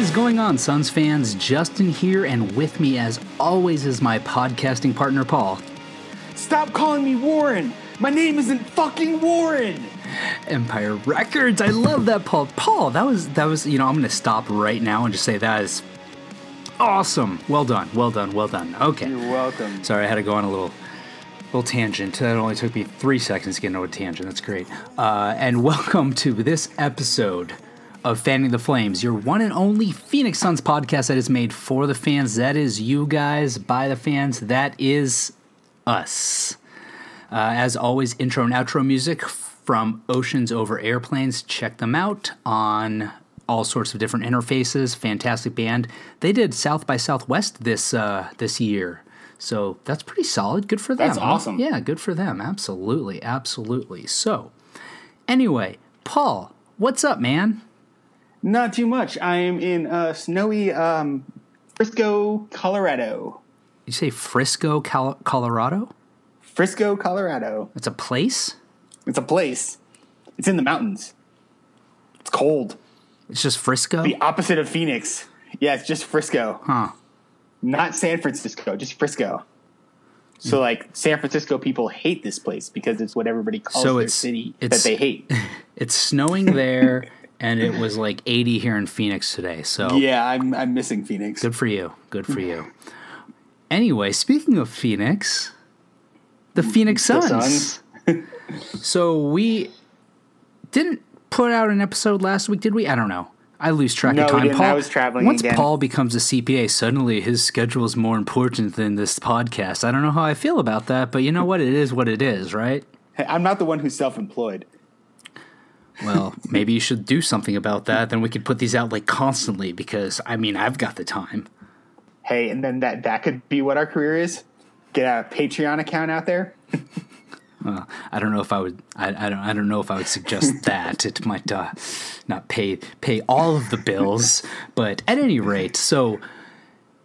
is 0.00 0.10
going 0.10 0.38
on, 0.38 0.56
Suns 0.56 0.88
fans? 0.88 1.34
Justin 1.34 1.90
here, 1.90 2.24
and 2.24 2.50
with 2.56 2.80
me, 2.80 2.96
as 2.96 3.20
always, 3.38 3.84
is 3.84 4.00
my 4.00 4.18
podcasting 4.20 4.96
partner, 4.96 5.26
Paul. 5.26 5.58
Stop 6.34 6.72
calling 6.72 7.04
me 7.04 7.16
Warren. 7.16 7.74
My 7.98 8.08
name 8.08 8.38
isn't 8.38 8.60
fucking 8.60 9.20
Warren. 9.20 9.84
Empire 10.46 10.94
Records. 10.94 11.60
I 11.60 11.66
love 11.66 12.06
that, 12.06 12.24
Paul. 12.24 12.46
Paul, 12.56 12.90
that 12.92 13.04
was 13.04 13.28
that 13.30 13.44
was. 13.44 13.66
You 13.66 13.76
know, 13.76 13.86
I'm 13.86 13.92
going 13.92 14.04
to 14.04 14.08
stop 14.08 14.48
right 14.48 14.80
now 14.80 15.04
and 15.04 15.12
just 15.12 15.24
say 15.24 15.36
that 15.36 15.62
is 15.62 15.82
awesome. 16.78 17.38
Well 17.46 17.66
done. 17.66 17.90
Well 17.92 18.10
done. 18.10 18.32
Well 18.32 18.48
done. 18.48 18.74
Okay. 18.80 19.10
You're 19.10 19.18
welcome. 19.18 19.84
Sorry, 19.84 20.06
I 20.06 20.08
had 20.08 20.14
to 20.14 20.22
go 20.22 20.32
on 20.32 20.44
a 20.44 20.50
little 20.50 20.70
little 21.46 21.62
tangent. 21.62 22.18
That 22.20 22.38
only 22.38 22.54
took 22.54 22.74
me 22.74 22.84
three 22.84 23.18
seconds 23.18 23.56
to 23.56 23.60
get 23.60 23.66
into 23.66 23.82
a 23.82 23.88
tangent. 23.88 24.26
That's 24.26 24.40
great. 24.40 24.66
Uh, 24.96 25.34
and 25.36 25.62
welcome 25.62 26.14
to 26.14 26.32
this 26.32 26.70
episode 26.78 27.52
of 28.04 28.18
Fanning 28.18 28.50
the 28.50 28.58
Flames, 28.58 29.02
your 29.02 29.14
one 29.14 29.40
and 29.40 29.52
only 29.52 29.92
Phoenix 29.92 30.38
Suns 30.38 30.60
podcast 30.60 31.08
that 31.08 31.18
is 31.18 31.28
made 31.28 31.52
for 31.52 31.86
the 31.86 31.94
fans. 31.94 32.36
That 32.36 32.56
is 32.56 32.80
you 32.80 33.06
guys, 33.06 33.58
by 33.58 33.88
the 33.88 33.96
fans. 33.96 34.40
That 34.40 34.74
is 34.80 35.32
us. 35.86 36.56
Uh, 37.30 37.52
as 37.54 37.76
always, 37.76 38.16
intro 38.18 38.44
and 38.44 38.52
outro 38.52 38.84
music 38.84 39.22
from 39.22 40.02
Oceans 40.08 40.50
Over 40.50 40.80
Airplanes. 40.80 41.42
Check 41.42 41.78
them 41.78 41.94
out 41.94 42.32
on 42.44 43.12
all 43.48 43.64
sorts 43.64 43.92
of 43.92 44.00
different 44.00 44.24
interfaces. 44.24 44.96
Fantastic 44.96 45.54
band. 45.54 45.86
They 46.20 46.32
did 46.32 46.54
South 46.54 46.86
by 46.86 46.96
Southwest 46.96 47.64
this 47.64 47.92
uh, 47.92 48.30
this 48.38 48.60
year. 48.60 49.02
So 49.38 49.78
that's 49.84 50.02
pretty 50.02 50.24
solid. 50.24 50.68
Good 50.68 50.80
for 50.80 50.94
them. 50.94 51.06
That's 51.06 51.18
huh? 51.18 51.24
awesome. 51.24 51.58
Yeah, 51.58 51.80
good 51.80 52.00
for 52.00 52.14
them. 52.14 52.40
Absolutely. 52.40 53.22
Absolutely. 53.22 54.06
So, 54.06 54.52
anyway, 55.26 55.78
Paul, 56.04 56.54
what's 56.76 57.04
up, 57.04 57.20
man? 57.20 57.62
Not 58.42 58.72
too 58.72 58.86
much. 58.86 59.18
I 59.18 59.36
am 59.36 59.60
in 59.60 59.86
uh, 59.86 60.12
snowy 60.12 60.72
um, 60.72 61.24
Frisco, 61.74 62.48
Colorado. 62.50 63.40
You 63.86 63.92
say 63.92 64.10
Frisco, 64.10 64.80
Cal- 64.80 65.18
Colorado? 65.24 65.90
Frisco, 66.40 66.96
Colorado. 66.96 67.70
It's 67.74 67.86
a 67.86 67.90
place? 67.92 68.56
It's 69.06 69.18
a 69.18 69.22
place. 69.22 69.78
It's 70.38 70.48
in 70.48 70.56
the 70.56 70.62
mountains. 70.62 71.14
It's 72.20 72.30
cold. 72.30 72.76
It's 73.28 73.42
just 73.42 73.58
Frisco? 73.58 74.02
The 74.02 74.16
opposite 74.20 74.58
of 74.58 74.68
Phoenix. 74.68 75.26
Yeah, 75.58 75.74
it's 75.74 75.86
just 75.86 76.04
Frisco. 76.04 76.60
Huh. 76.64 76.90
Not 77.62 77.94
San 77.94 78.20
Francisco, 78.20 78.76
just 78.76 78.98
Frisco. 78.98 79.44
So, 80.38 80.56
Hmm. 80.56 80.62
like, 80.62 80.88
San 80.94 81.18
Francisco 81.18 81.58
people 81.58 81.88
hate 81.88 82.22
this 82.22 82.38
place 82.38 82.70
because 82.70 83.00
it's 83.02 83.14
what 83.14 83.26
everybody 83.26 83.58
calls 83.58 83.82
So 83.84 83.98
their 83.98 84.08
city 84.08 84.54
that 84.60 84.72
they 84.72 84.96
hate. 84.96 85.30
It's 85.76 85.94
snowing 85.94 86.44
there, 86.46 87.06
and 87.40 87.60
it 87.60 87.74
was 87.80 87.96
like 87.96 88.20
80 88.26 88.58
here 88.58 88.76
in 88.76 88.86
Phoenix 88.86 89.34
today. 89.34 89.62
So 89.62 89.96
yeah, 89.96 90.24
I'm, 90.26 90.54
I'm 90.54 90.74
missing 90.74 91.04
Phoenix. 91.04 91.40
good 91.42 91.56
for 91.56 91.66
you. 91.66 91.92
Good 92.10 92.26
for 92.26 92.40
you. 92.40 92.70
Anyway, 93.70 94.12
speaking 94.12 94.58
of 94.58 94.68
Phoenix, 94.68 95.52
the 96.54 96.62
Phoenix 96.62 97.06
The 97.06 97.20
Suns. 97.22 97.80
Suns. 98.06 98.24
So 98.82 99.28
we 99.28 99.70
didn't 100.72 101.00
put 101.30 101.52
out 101.52 101.70
an 101.70 101.80
episode 101.80 102.20
last 102.20 102.48
week, 102.48 102.60
did 102.60 102.74
we? 102.74 102.88
I 102.88 102.96
don't 102.96 103.08
know. 103.08 103.30
I 103.60 103.70
lose 103.70 103.94
track 103.94 104.16
No, 104.16 104.24
of 104.24 104.30
time. 104.30 104.50
Paul, 104.50 104.62
I 104.66 104.72
was 104.72 104.88
traveling 104.88 105.26
once 105.26 105.40
again. 105.40 105.54
Paul 105.54 105.76
becomes 105.76 106.14
a 106.16 106.18
CPA, 106.18 106.68
suddenly 106.70 107.20
his 107.20 107.44
schedule 107.44 107.84
is 107.84 107.94
more 107.94 108.16
important 108.16 108.74
than 108.74 108.96
this 108.96 109.18
podcast. 109.20 109.84
I 109.84 109.92
don't 109.92 110.02
know 110.02 110.10
how 110.10 110.24
I 110.24 110.34
feel 110.34 110.58
about 110.58 110.86
that, 110.86 111.12
but 111.12 111.22
you 111.22 111.30
know 111.30 111.44
what? 111.44 111.60
It 111.60 111.72
is 111.72 111.92
what 111.92 112.08
it 112.08 112.22
is, 112.22 112.54
right? 112.54 112.82
Hey, 113.12 113.26
I'm 113.28 113.42
not 113.42 113.58
the 113.60 113.64
one 113.64 113.78
who's 113.80 113.94
self 113.94 114.16
employed. 114.18 114.64
Well, 116.02 116.34
maybe 116.48 116.72
you 116.72 116.80
should 116.80 117.04
do 117.04 117.20
something 117.20 117.56
about 117.56 117.84
that. 117.86 118.10
Then 118.10 118.20
we 118.20 118.28
could 118.28 118.44
put 118.44 118.58
these 118.58 118.74
out 118.74 118.92
like 118.92 119.06
constantly 119.06 119.72
because 119.72 120.20
I 120.26 120.36
mean, 120.36 120.56
I've 120.56 120.78
got 120.78 120.96
the 120.96 121.04
time. 121.04 121.48
Hey, 122.22 122.48
and 122.50 122.62
then 122.62 122.80
that 122.80 123.02
that 123.04 123.22
could 123.22 123.48
be 123.48 123.62
what 123.62 123.76
our 123.76 123.86
career 123.86 124.16
is. 124.16 124.44
Get 124.92 125.04
a 125.04 125.28
Patreon 125.34 125.78
account 125.80 126.10
out 126.10 126.26
there. 126.26 126.54
I 127.64 128.18
don't 128.18 128.32
know 128.32 128.40
if 128.40 128.52
I 128.52 128.60
would. 128.60 128.82
I, 128.96 129.08
I 129.08 129.28
don't. 129.28 129.38
I 129.38 129.52
don't 129.52 129.68
know 129.68 129.80
if 129.80 129.90
I 129.90 129.96
would 129.96 130.06
suggest 130.06 130.54
that. 130.64 131.04
It 131.04 131.26
might 131.26 131.50
uh, 131.52 131.72
not 132.28 132.48
pay 132.48 132.76
pay 133.00 133.20
all 133.28 133.56
of 133.56 133.70
the 133.70 133.76
bills, 133.76 134.42
but 134.74 135.02
at 135.06 135.18
any 135.18 135.40
rate, 135.40 135.76
so 135.76 136.18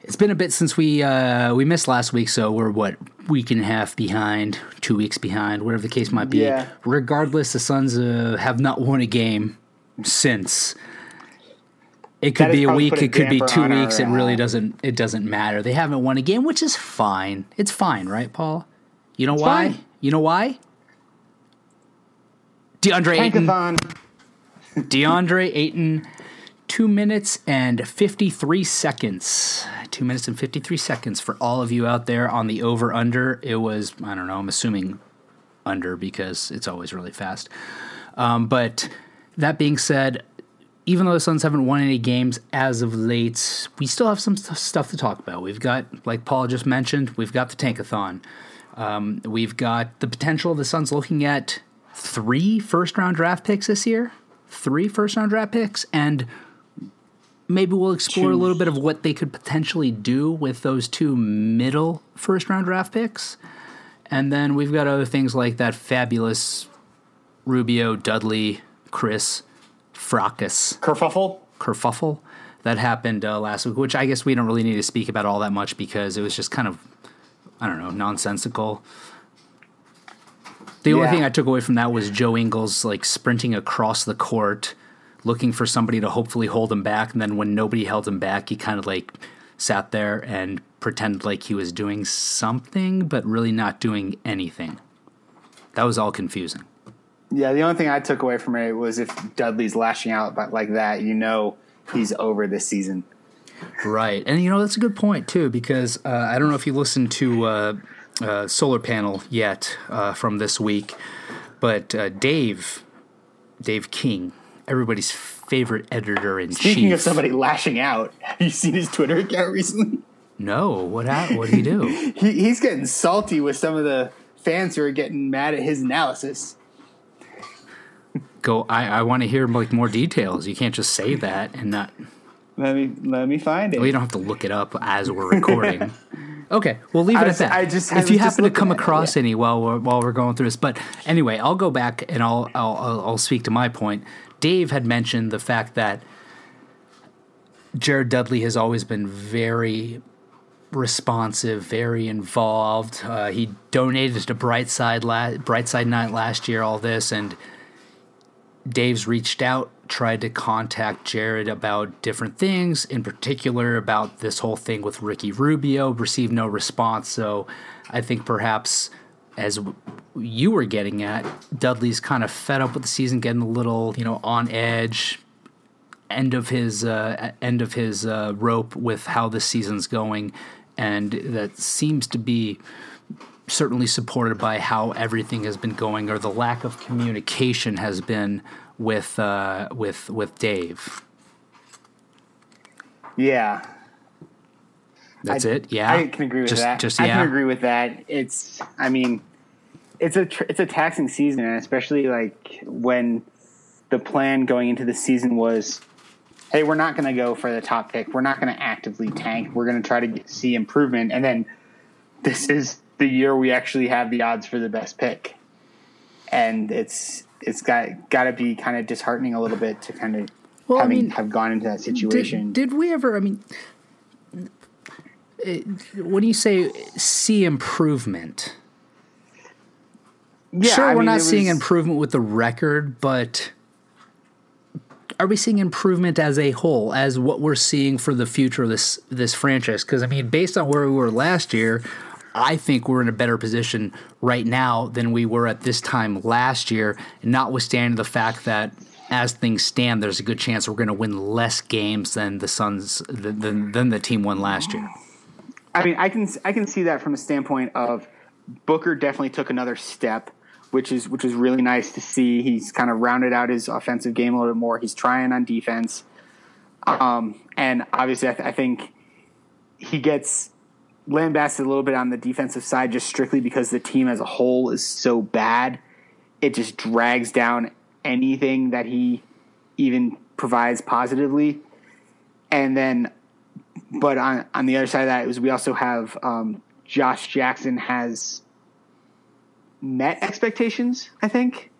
it's 0.01 0.15
been 0.15 0.31
a 0.31 0.35
bit 0.35 0.53
since 0.53 0.77
we 0.77 1.03
uh, 1.03 1.53
we 1.53 1.65
missed 1.65 1.87
last 1.87 2.13
week. 2.13 2.29
So 2.29 2.51
we're 2.51 2.69
what 2.69 2.95
week 3.27 3.51
and 3.51 3.61
a 3.61 3.63
half 3.63 3.95
behind, 3.95 4.59
two 4.81 4.95
weeks 4.95 5.17
behind, 5.17 5.63
whatever 5.63 5.81
the 5.81 5.89
case 5.89 6.11
might 6.11 6.29
be. 6.29 6.39
Yeah. 6.39 6.67
Regardless, 6.85 7.53
the 7.53 7.59
Suns 7.59 7.97
uh, 7.97 8.37
have 8.39 8.59
not 8.59 8.81
won 8.81 9.01
a 9.01 9.05
game 9.05 9.57
since. 10.03 10.75
It 12.21 12.35
could 12.35 12.51
be 12.51 12.63
a 12.63 12.73
week. 12.73 13.01
It 13.01 13.13
could 13.13 13.29
be 13.29 13.39
two 13.39 13.61
on 13.61 13.71
our, 13.71 13.81
weeks. 13.81 13.99
it 13.99 14.05
really 14.05 14.33
uh, 14.33 14.37
doesn't. 14.37 14.79
It 14.81 14.95
doesn't 14.95 15.25
matter. 15.25 15.61
They 15.61 15.73
haven't 15.73 16.03
won 16.03 16.17
a 16.17 16.21
game, 16.21 16.43
which 16.43 16.63
is 16.63 16.75
fine. 16.75 17.45
It's 17.57 17.71
fine, 17.71 18.07
right, 18.07 18.31
Paul? 18.31 18.67
You 19.17 19.27
know 19.27 19.35
why? 19.35 19.69
fine. 19.69 19.85
You 20.01 20.11
know 20.11 20.19
why? 20.19 20.59
DeAndre 22.81 23.19
Ayton. 23.19 23.47
DeAndre 24.75 25.51
Ayton, 25.53 26.07
two 26.75 26.89
minutes 26.89 27.39
and 27.47 27.87
53 27.87 28.61
seconds. 28.65 29.65
Two 29.91 30.03
minutes 30.03 30.27
and 30.27 30.37
53 30.37 30.75
seconds 30.75 31.21
for 31.21 31.37
all 31.39 31.61
of 31.61 31.71
you 31.71 31.87
out 31.87 32.05
there 32.05 32.29
on 32.29 32.47
the 32.47 32.61
over 32.61 32.93
under. 32.93 33.39
It 33.41 33.55
was, 33.55 33.93
I 34.03 34.13
don't 34.13 34.27
know, 34.27 34.39
I'm 34.39 34.49
assuming 34.49 34.99
under 35.65 35.95
because 35.95 36.51
it's 36.51 36.67
always 36.67 36.91
really 36.91 37.11
fast. 37.13 37.47
Um, 38.17 38.47
but 38.47 38.89
that 39.37 39.57
being 39.57 39.77
said, 39.77 40.23
even 40.85 41.05
though 41.05 41.13
the 41.13 41.21
Suns 41.21 41.43
haven't 41.43 41.65
won 41.65 41.79
any 41.79 41.97
games 41.97 42.41
as 42.51 42.81
of 42.81 42.93
late, 42.93 43.69
we 43.79 43.87
still 43.87 44.09
have 44.09 44.19
some 44.19 44.35
st- 44.35 44.57
stuff 44.57 44.89
to 44.89 44.97
talk 44.97 45.19
about. 45.19 45.41
We've 45.41 45.61
got, 45.61 45.85
like 46.05 46.25
Paul 46.25 46.47
just 46.47 46.65
mentioned, 46.65 47.11
we've 47.11 47.31
got 47.31 47.47
the 47.47 47.55
Tankathon. 47.55 48.21
Um, 48.75 49.21
we've 49.23 49.55
got 49.55 49.97
the 50.01 50.07
potential 50.07 50.51
of 50.51 50.57
the 50.57 50.65
Suns 50.65 50.91
looking 50.91 51.23
at 51.23 51.61
three 51.93 52.59
first 52.59 52.97
round 52.97 53.15
draft 53.15 53.45
picks 53.45 53.67
this 53.67 53.87
year, 53.87 54.11
three 54.49 54.89
first 54.89 55.15
round 55.15 55.29
draft 55.29 55.53
picks, 55.53 55.85
and 55.93 56.27
maybe 57.47 57.73
we'll 57.73 57.91
explore 57.91 58.31
a 58.31 58.35
little 58.35 58.57
bit 58.57 58.67
of 58.67 58.77
what 58.77 59.03
they 59.03 59.13
could 59.13 59.31
potentially 59.31 59.91
do 59.91 60.31
with 60.31 60.61
those 60.61 60.87
two 60.87 61.15
middle 61.15 62.01
first 62.15 62.49
round 62.49 62.65
draft 62.65 62.93
picks. 62.93 63.37
And 64.07 64.31
then 64.31 64.55
we've 64.55 64.71
got 64.71 64.87
other 64.87 65.05
things 65.05 65.33
like 65.33 65.57
that 65.57 65.73
fabulous 65.73 66.67
Rubio, 67.45 67.95
Dudley, 67.95 68.61
Chriss, 68.91 69.43
Fracas 69.93 70.77
Kerfuffle. 70.81 71.39
kerfuffle 71.59 72.19
that 72.63 72.77
happened 72.77 73.23
uh, 73.23 73.39
last 73.39 73.65
week, 73.65 73.77
which 73.77 73.95
I 73.95 74.05
guess 74.05 74.25
we 74.25 74.33
don't 74.33 74.47
really 74.47 74.63
need 74.63 74.75
to 74.75 74.83
speak 74.83 75.07
about 75.09 75.25
all 75.25 75.39
that 75.39 75.51
much 75.51 75.77
because 75.77 76.17
it 76.17 76.21
was 76.21 76.35
just 76.35 76.49
kind 76.49 76.67
of, 76.67 76.79
I 77.61 77.67
don't 77.67 77.79
know, 77.79 77.91
nonsensical. 77.91 78.83
The 80.83 80.93
only 80.93 81.07
thing 81.07 81.23
I 81.23 81.29
took 81.29 81.47
away 81.47 81.61
from 81.61 81.75
that 81.75 81.91
was 81.91 82.11
Joe 82.11 82.37
Ingles 82.37 82.85
like 82.85 83.05
sprinting 83.05 83.55
across 83.55 84.03
the 84.03 84.13
court, 84.13 84.75
looking 85.25 85.51
for 85.51 85.65
somebody 85.65 85.99
to 85.99 86.09
hopefully 86.09 86.47
hold 86.47 86.71
him 86.71 86.83
back, 86.83 87.11
and 87.11 87.21
then 87.21 87.35
when 87.35 87.53
nobody 87.53 87.83
held 87.83 88.07
him 88.07 88.19
back, 88.19 88.47
he 88.47 88.55
kind 88.55 88.79
of 88.79 88.85
like 88.85 89.11
sat 89.57 89.91
there 89.91 90.23
and 90.25 90.61
pretended 90.79 91.25
like 91.25 91.43
he 91.43 91.53
was 91.53 91.71
doing 91.73 92.05
something, 92.05 93.07
but 93.07 93.25
really 93.25 93.51
not 93.51 93.79
doing 93.81 94.15
anything. 94.23 94.79
That 95.73 95.83
was 95.83 95.97
all 95.97 96.11
confusing. 96.11 96.63
Yeah, 97.31 97.53
the 97.53 97.61
only 97.61 97.75
thing 97.75 97.89
I 97.89 97.99
took 97.99 98.21
away 98.21 98.37
from 98.37 98.55
it 98.55 98.71
was 98.71 98.99
if 98.99 99.09
Dudley's 99.35 99.75
lashing 99.75 100.11
out 100.11 100.35
but 100.35 100.53
like 100.53 100.71
that, 100.73 101.01
you 101.01 101.13
know 101.13 101.57
he's 101.93 102.13
over 102.13 102.47
this 102.47 102.67
season. 102.67 103.03
Right, 103.83 104.23
and 104.25 104.41
you 104.43 104.49
know 104.49 104.59
that's 104.59 104.77
a 104.77 104.79
good 104.79 104.95
point 104.95 105.27
too 105.27 105.49
because 105.49 105.97
uh, 106.05 106.09
I 106.09 106.37
don't 106.39 106.49
know 106.49 106.55
if 106.55 106.67
you 106.67 106.73
listened 106.73 107.11
to 107.13 107.45
uh, 107.45 107.73
uh, 108.21 108.47
Solar 108.47 108.79
Panel 108.79 109.23
yet 109.29 109.77
uh, 109.89 110.13
from 110.13 110.37
this 110.37 110.59
week, 110.59 110.93
but 111.59 111.95
uh, 111.95 112.09
Dave, 112.09 112.83
Dave 113.61 113.91
King, 113.91 114.33
everybody's 114.67 115.11
favorite 115.11 115.87
editor 115.91 116.39
in 116.39 116.51
Speaking 116.51 116.85
chief. 116.85 116.93
of 116.95 117.01
somebody 117.01 117.31
lashing 117.31 117.79
out, 117.79 118.13
have 118.21 118.41
you 118.41 118.49
seen 118.49 118.73
his 118.73 118.89
Twitter 118.89 119.17
account 119.17 119.51
recently? 119.51 119.99
no, 120.37 120.71
what 120.83 121.05
what 121.31 121.49
did 121.49 121.55
he 121.55 121.61
do? 121.61 121.87
He, 122.15 122.31
he's 122.33 122.59
getting 122.59 122.85
salty 122.85 123.39
with 123.39 123.55
some 123.57 123.75
of 123.75 123.83
the 123.83 124.11
fans 124.37 124.75
who 124.75 124.83
are 124.83 124.91
getting 124.91 125.29
mad 125.29 125.53
at 125.53 125.61
his 125.61 125.81
analysis. 125.81 126.55
Go, 128.41 128.65
I, 128.69 128.87
I 128.87 129.01
want 129.01 129.23
to 129.23 129.27
hear 129.27 129.47
like 129.47 129.73
more 129.73 129.87
details. 129.87 130.45
You 130.47 130.55
can't 130.55 130.73
just 130.75 130.93
say 130.93 131.15
that 131.15 131.55
and 131.55 131.71
not. 131.71 131.91
Let 132.57 132.75
me 132.75 132.91
let 133.03 133.27
me 133.27 133.37
find 133.37 133.73
it. 133.73 133.77
Well, 133.77 133.87
you 133.87 133.91
don't 133.91 134.01
have 134.01 134.11
to 134.11 134.17
look 134.17 134.45
it 134.45 134.51
up 134.51 134.75
as 134.81 135.11
we're 135.11 135.29
recording. 135.29 135.91
Okay, 136.51 136.77
we'll 136.93 137.03
leave 137.03 137.17
it 137.17 137.23
I 137.23 137.29
at 137.29 137.37
that. 137.39 137.51
I 137.51 137.65
just- 137.65 137.91
if 137.91 138.11
you 138.11 138.19
happen 138.19 138.43
to 138.43 138.51
come 138.51 138.69
at 138.69 138.77
it, 138.77 138.79
across 138.79 139.15
yeah. 139.15 139.21
any 139.21 139.33
while 139.33 139.61
we're 139.63 139.79
while 139.79 139.99
we're 139.99 140.11
going 140.11 140.35
through 140.35 140.45
this, 140.45 140.55
but 140.55 140.77
anyway, 141.05 141.39
I'll 141.39 141.55
go 141.55 141.71
back 141.71 142.05
and 142.07 142.21
I'll 142.21 142.49
I'll 142.53 142.75
I'll, 142.75 142.99
I'll 143.01 143.17
speak 143.17 143.43
to 143.45 143.51
my 143.51 143.67
point. 143.67 144.03
Dave 144.45 144.69
had 144.69 144.85
mentioned 144.85 145.31
the 145.31 145.39
fact 145.39 145.73
that 145.73 146.03
Jared 147.75 148.09
Dudley 148.09 148.41
has 148.41 148.55
always 148.55 148.83
been 148.83 149.07
very 149.07 150.03
responsive, 150.71 151.63
very 151.63 152.07
involved. 152.07 153.01
Uh, 153.03 153.31
he 153.31 153.49
donated 153.71 154.21
to 154.27 154.35
Brightside 154.35 155.03
la- 155.03 155.31
Brightside 155.31 155.87
Night 155.87 156.11
last 156.11 156.47
year, 156.47 156.61
all 156.61 156.77
this, 156.77 157.11
and 157.11 157.35
Dave's 158.69 159.07
reached 159.07 159.41
out, 159.41 159.71
tried 159.87 160.21
to 160.21 160.29
contact 160.29 161.05
Jared 161.07 161.47
about 161.47 162.03
different 162.03 162.37
things, 162.37 162.85
in 162.85 163.01
particular 163.01 163.77
about 163.77 164.19
this 164.19 164.37
whole 164.37 164.57
thing 164.57 164.83
with 164.83 165.01
Ricky 165.01 165.31
Rubio, 165.31 165.89
received 165.89 166.31
no 166.31 166.45
response. 166.45 167.09
So 167.09 167.47
I 167.89 168.01
think 168.01 168.27
perhaps, 168.27 168.91
as 169.37 169.59
you 170.15 170.51
were 170.51 170.65
getting 170.65 171.03
at, 171.03 171.25
Dudley's 171.57 171.99
kind 171.99 172.23
of 172.23 172.31
fed 172.31 172.61
up 172.61 172.73
with 172.73 172.83
the 172.83 172.89
season, 172.89 173.19
getting 173.19 173.41
a 173.41 173.47
little, 173.47 173.93
you 173.97 174.03
know, 174.03 174.19
on 174.23 174.49
edge, 174.49 175.19
end 176.09 176.33
of 176.33 176.49
his 176.49 176.85
uh, 176.85 177.31
end 177.41 177.61
of 177.61 177.73
his 177.73 178.05
uh, 178.05 178.33
rope 178.35 178.75
with 178.75 179.07
how 179.07 179.27
the 179.27 179.41
season's 179.41 179.87
going, 179.87 180.31
and 180.77 181.11
that 181.11 181.57
seems 181.57 182.07
to 182.07 182.17
be 182.17 182.59
certainly 183.47 183.87
supported 183.87 184.37
by 184.37 184.59
how 184.59 184.91
everything 184.91 185.43
has 185.43 185.57
been 185.57 185.73
going 185.73 186.09
or 186.09 186.17
the 186.17 186.29
lack 186.29 186.63
of 186.63 186.79
communication 186.79 187.77
has 187.77 188.01
been 188.01 188.41
with 188.77 189.19
uh, 189.19 189.67
with 189.73 190.09
with 190.09 190.37
Dave. 190.39 191.01
Yeah. 193.17 193.65
That's 195.25 195.45
I, 195.45 195.49
it. 195.49 195.71
Yeah, 195.71 195.93
I 195.93 196.07
can 196.07 196.23
agree 196.23 196.41
with 196.41 196.49
just, 196.49 196.61
that. 196.61 196.79
Just 196.79 197.01
I 197.01 197.07
can 197.07 197.27
agree 197.27 197.45
with 197.45 197.61
that. 197.61 198.03
It's, 198.07 198.61
I 198.77 198.89
mean, 198.89 199.21
it's 199.99 200.15
a 200.15 200.25
tr- 200.25 200.45
it's 200.49 200.59
a 200.59 200.65
taxing 200.65 201.07
season, 201.07 201.45
especially 201.45 202.07
like 202.07 202.61
when 202.65 203.23
the 203.89 203.99
plan 203.99 204.45
going 204.45 204.69
into 204.69 204.85
the 204.85 204.93
season 204.93 205.35
was, 205.35 205.81
hey, 206.51 206.63
we're 206.63 206.75
not 206.75 206.95
going 206.95 207.05
to 207.05 207.13
go 207.13 207.35
for 207.35 207.53
the 207.53 207.61
top 207.61 207.91
pick. 207.91 208.13
We're 208.13 208.21
not 208.21 208.39
going 208.39 208.53
to 208.53 208.61
actively 208.61 209.09
tank. 209.09 209.53
We're 209.53 209.65
going 209.65 209.81
to 209.81 209.87
try 209.87 209.99
to 209.99 210.07
get, 210.07 210.29
see 210.29 210.55
improvement, 210.55 211.11
and 211.11 211.23
then 211.23 211.45
this 212.23 212.49
is 212.49 212.79
the 212.97 213.07
year 213.07 213.35
we 213.35 213.51
actually 213.51 213.87
have 213.87 214.09
the 214.09 214.21
odds 214.21 214.47
for 214.47 214.59
the 214.59 214.69
best 214.69 214.97
pick, 214.97 215.35
and 216.31 216.71
it's 216.71 217.23
it's 217.41 217.61
got 217.61 218.09
got 218.09 218.23
to 218.23 218.33
be 218.33 218.55
kind 218.55 218.77
of 218.77 218.85
disheartening 218.85 219.33
a 219.33 219.41
little 219.41 219.57
bit 219.57 219.81
to 219.83 219.93
kind 219.93 220.15
of 220.15 220.29
Well, 220.67 220.79
I 220.79 220.83
having 220.83 220.97
mean, 220.97 221.09
have 221.11 221.29
gone 221.29 221.51
into 221.51 221.65
that 221.65 221.81
situation. 221.81 222.51
Did, 222.51 222.69
did 222.69 222.77
we 222.77 222.91
ever? 222.91 223.15
I 223.15 223.19
mean, 223.19 223.43
it, 223.49 223.55
Uh, 225.45 225.59
when 226.01 226.23
you 226.23 226.33
say 226.33 226.71
see 226.97 227.45
improvement, 227.45 228.55
yeah, 230.51 230.73
sure, 230.73 230.85
I 230.85 230.93
we're 230.95 231.01
mean, 231.01 231.05
not 231.07 231.21
seeing 231.21 231.47
was- 231.47 231.55
improvement 231.55 231.99
with 231.99 232.11
the 232.11 232.19
record, 232.19 232.99
but 232.99 233.51
are 235.19 235.27
we 235.27 235.35
seeing 235.35 235.59
improvement 235.59 236.17
as 236.19 236.39
a 236.39 236.51
whole, 236.51 236.93
as 236.93 237.19
what 237.19 237.39
we're 237.39 237.55
seeing 237.55 237.97
for 237.97 238.13
the 238.13 238.25
future 238.25 238.63
of 238.63 238.69
this 238.69 238.99
this 239.09 239.33
franchise? 239.33 239.83
Because 239.83 240.03
I 240.03 240.07
mean, 240.07 240.29
based 240.29 240.57
on 240.57 240.67
where 240.67 240.85
we 240.85 240.91
were 240.93 241.11
last 241.11 241.53
year, 241.53 241.83
I 242.33 242.57
think 242.57 242.89
we're 242.89 243.01
in 243.01 243.07
a 243.09 243.13
better 243.13 243.37
position 243.37 243.93
right 244.21 244.45
now 244.45 244.87
than 244.87 245.11
we 245.11 245.25
were 245.25 245.47
at 245.47 245.61
this 245.61 245.79
time 245.79 246.21
last 246.21 246.71
year. 246.71 246.97
Notwithstanding 247.23 247.95
the 247.95 248.03
fact 248.03 248.45
that 248.45 248.73
as 249.09 249.33
things 249.33 249.63
stand, 249.63 250.01
there's 250.01 250.19
a 250.19 250.23
good 250.23 250.39
chance 250.39 250.67
we're 250.67 250.75
going 250.75 250.87
to 250.87 250.93
win 250.93 251.17
less 251.17 251.61
games 251.61 252.15
than 252.15 252.39
the 252.39 252.47
Suns 252.47 253.01
than, 253.07 253.39
than, 253.39 253.71
than 253.71 253.89
the 253.89 253.99
team 253.99 254.23
won 254.23 254.41
last 254.41 254.73
year. 254.73 254.89
I 255.75 255.83
mean, 255.83 255.95
I 255.97 256.07
can 256.07 256.27
I 256.45 256.53
can 256.53 256.67
see 256.67 256.83
that 256.83 257.01
from 257.01 257.13
a 257.13 257.17
standpoint 257.17 257.73
of 257.75 258.07
Booker 258.65 258.95
definitely 258.95 259.29
took 259.29 259.49
another 259.49 259.75
step, 259.75 260.31
which 260.71 260.89
is 260.89 261.09
which 261.09 261.25
was 261.25 261.33
really 261.33 261.61
nice 261.61 261.91
to 261.91 262.01
see. 262.01 262.41
He's 262.41 262.71
kind 262.71 262.89
of 262.89 262.99
rounded 262.99 263.33
out 263.33 263.49
his 263.49 263.67
offensive 263.67 264.13
game 264.13 264.33
a 264.33 264.39
little 264.39 264.53
bit 264.53 264.59
more. 264.59 264.79
He's 264.79 264.93
trying 264.93 265.33
on 265.33 265.43
defense, 265.43 266.05
um, 266.87 267.41
and 267.57 267.83
obviously, 267.91 268.29
I, 268.29 268.33
th- 268.33 268.47
I 268.47 268.53
think 268.53 268.93
he 269.77 269.99
gets 269.99 270.51
lambasted 271.07 271.65
a 271.65 271.69
little 271.69 271.83
bit 271.83 271.93
on 271.93 272.09
the 272.09 272.17
defensive 272.17 272.63
side 272.63 272.93
just 272.93 273.07
strictly 273.07 273.41
because 273.41 273.69
the 273.69 273.79
team 273.79 274.07
as 274.07 274.21
a 274.21 274.25
whole 274.25 274.71
is 274.71 274.83
so 274.83 275.21
bad. 275.21 275.77
It 276.41 276.53
just 276.53 276.77
drags 276.77 277.33
down 277.33 277.71
anything 278.05 278.69
that 278.69 278.85
he 278.85 279.23
even 279.75 280.15
provides 280.37 280.79
positively, 280.79 281.59
and 282.49 282.77
then 282.77 283.11
but 283.91 284.17
on 284.17 284.45
on 284.53 284.65
the 284.65 284.77
other 284.77 284.87
side 284.87 285.01
of 285.01 285.07
that 285.07 285.27
is 285.27 285.39
we 285.39 285.49
also 285.49 285.73
have 285.73 286.17
um, 286.23 286.61
Josh 286.85 287.27
Jackson 287.27 287.77
has 287.77 288.41
met 289.81 290.17
expectations, 290.21 291.09
I 291.21 291.27
think, 291.27 291.71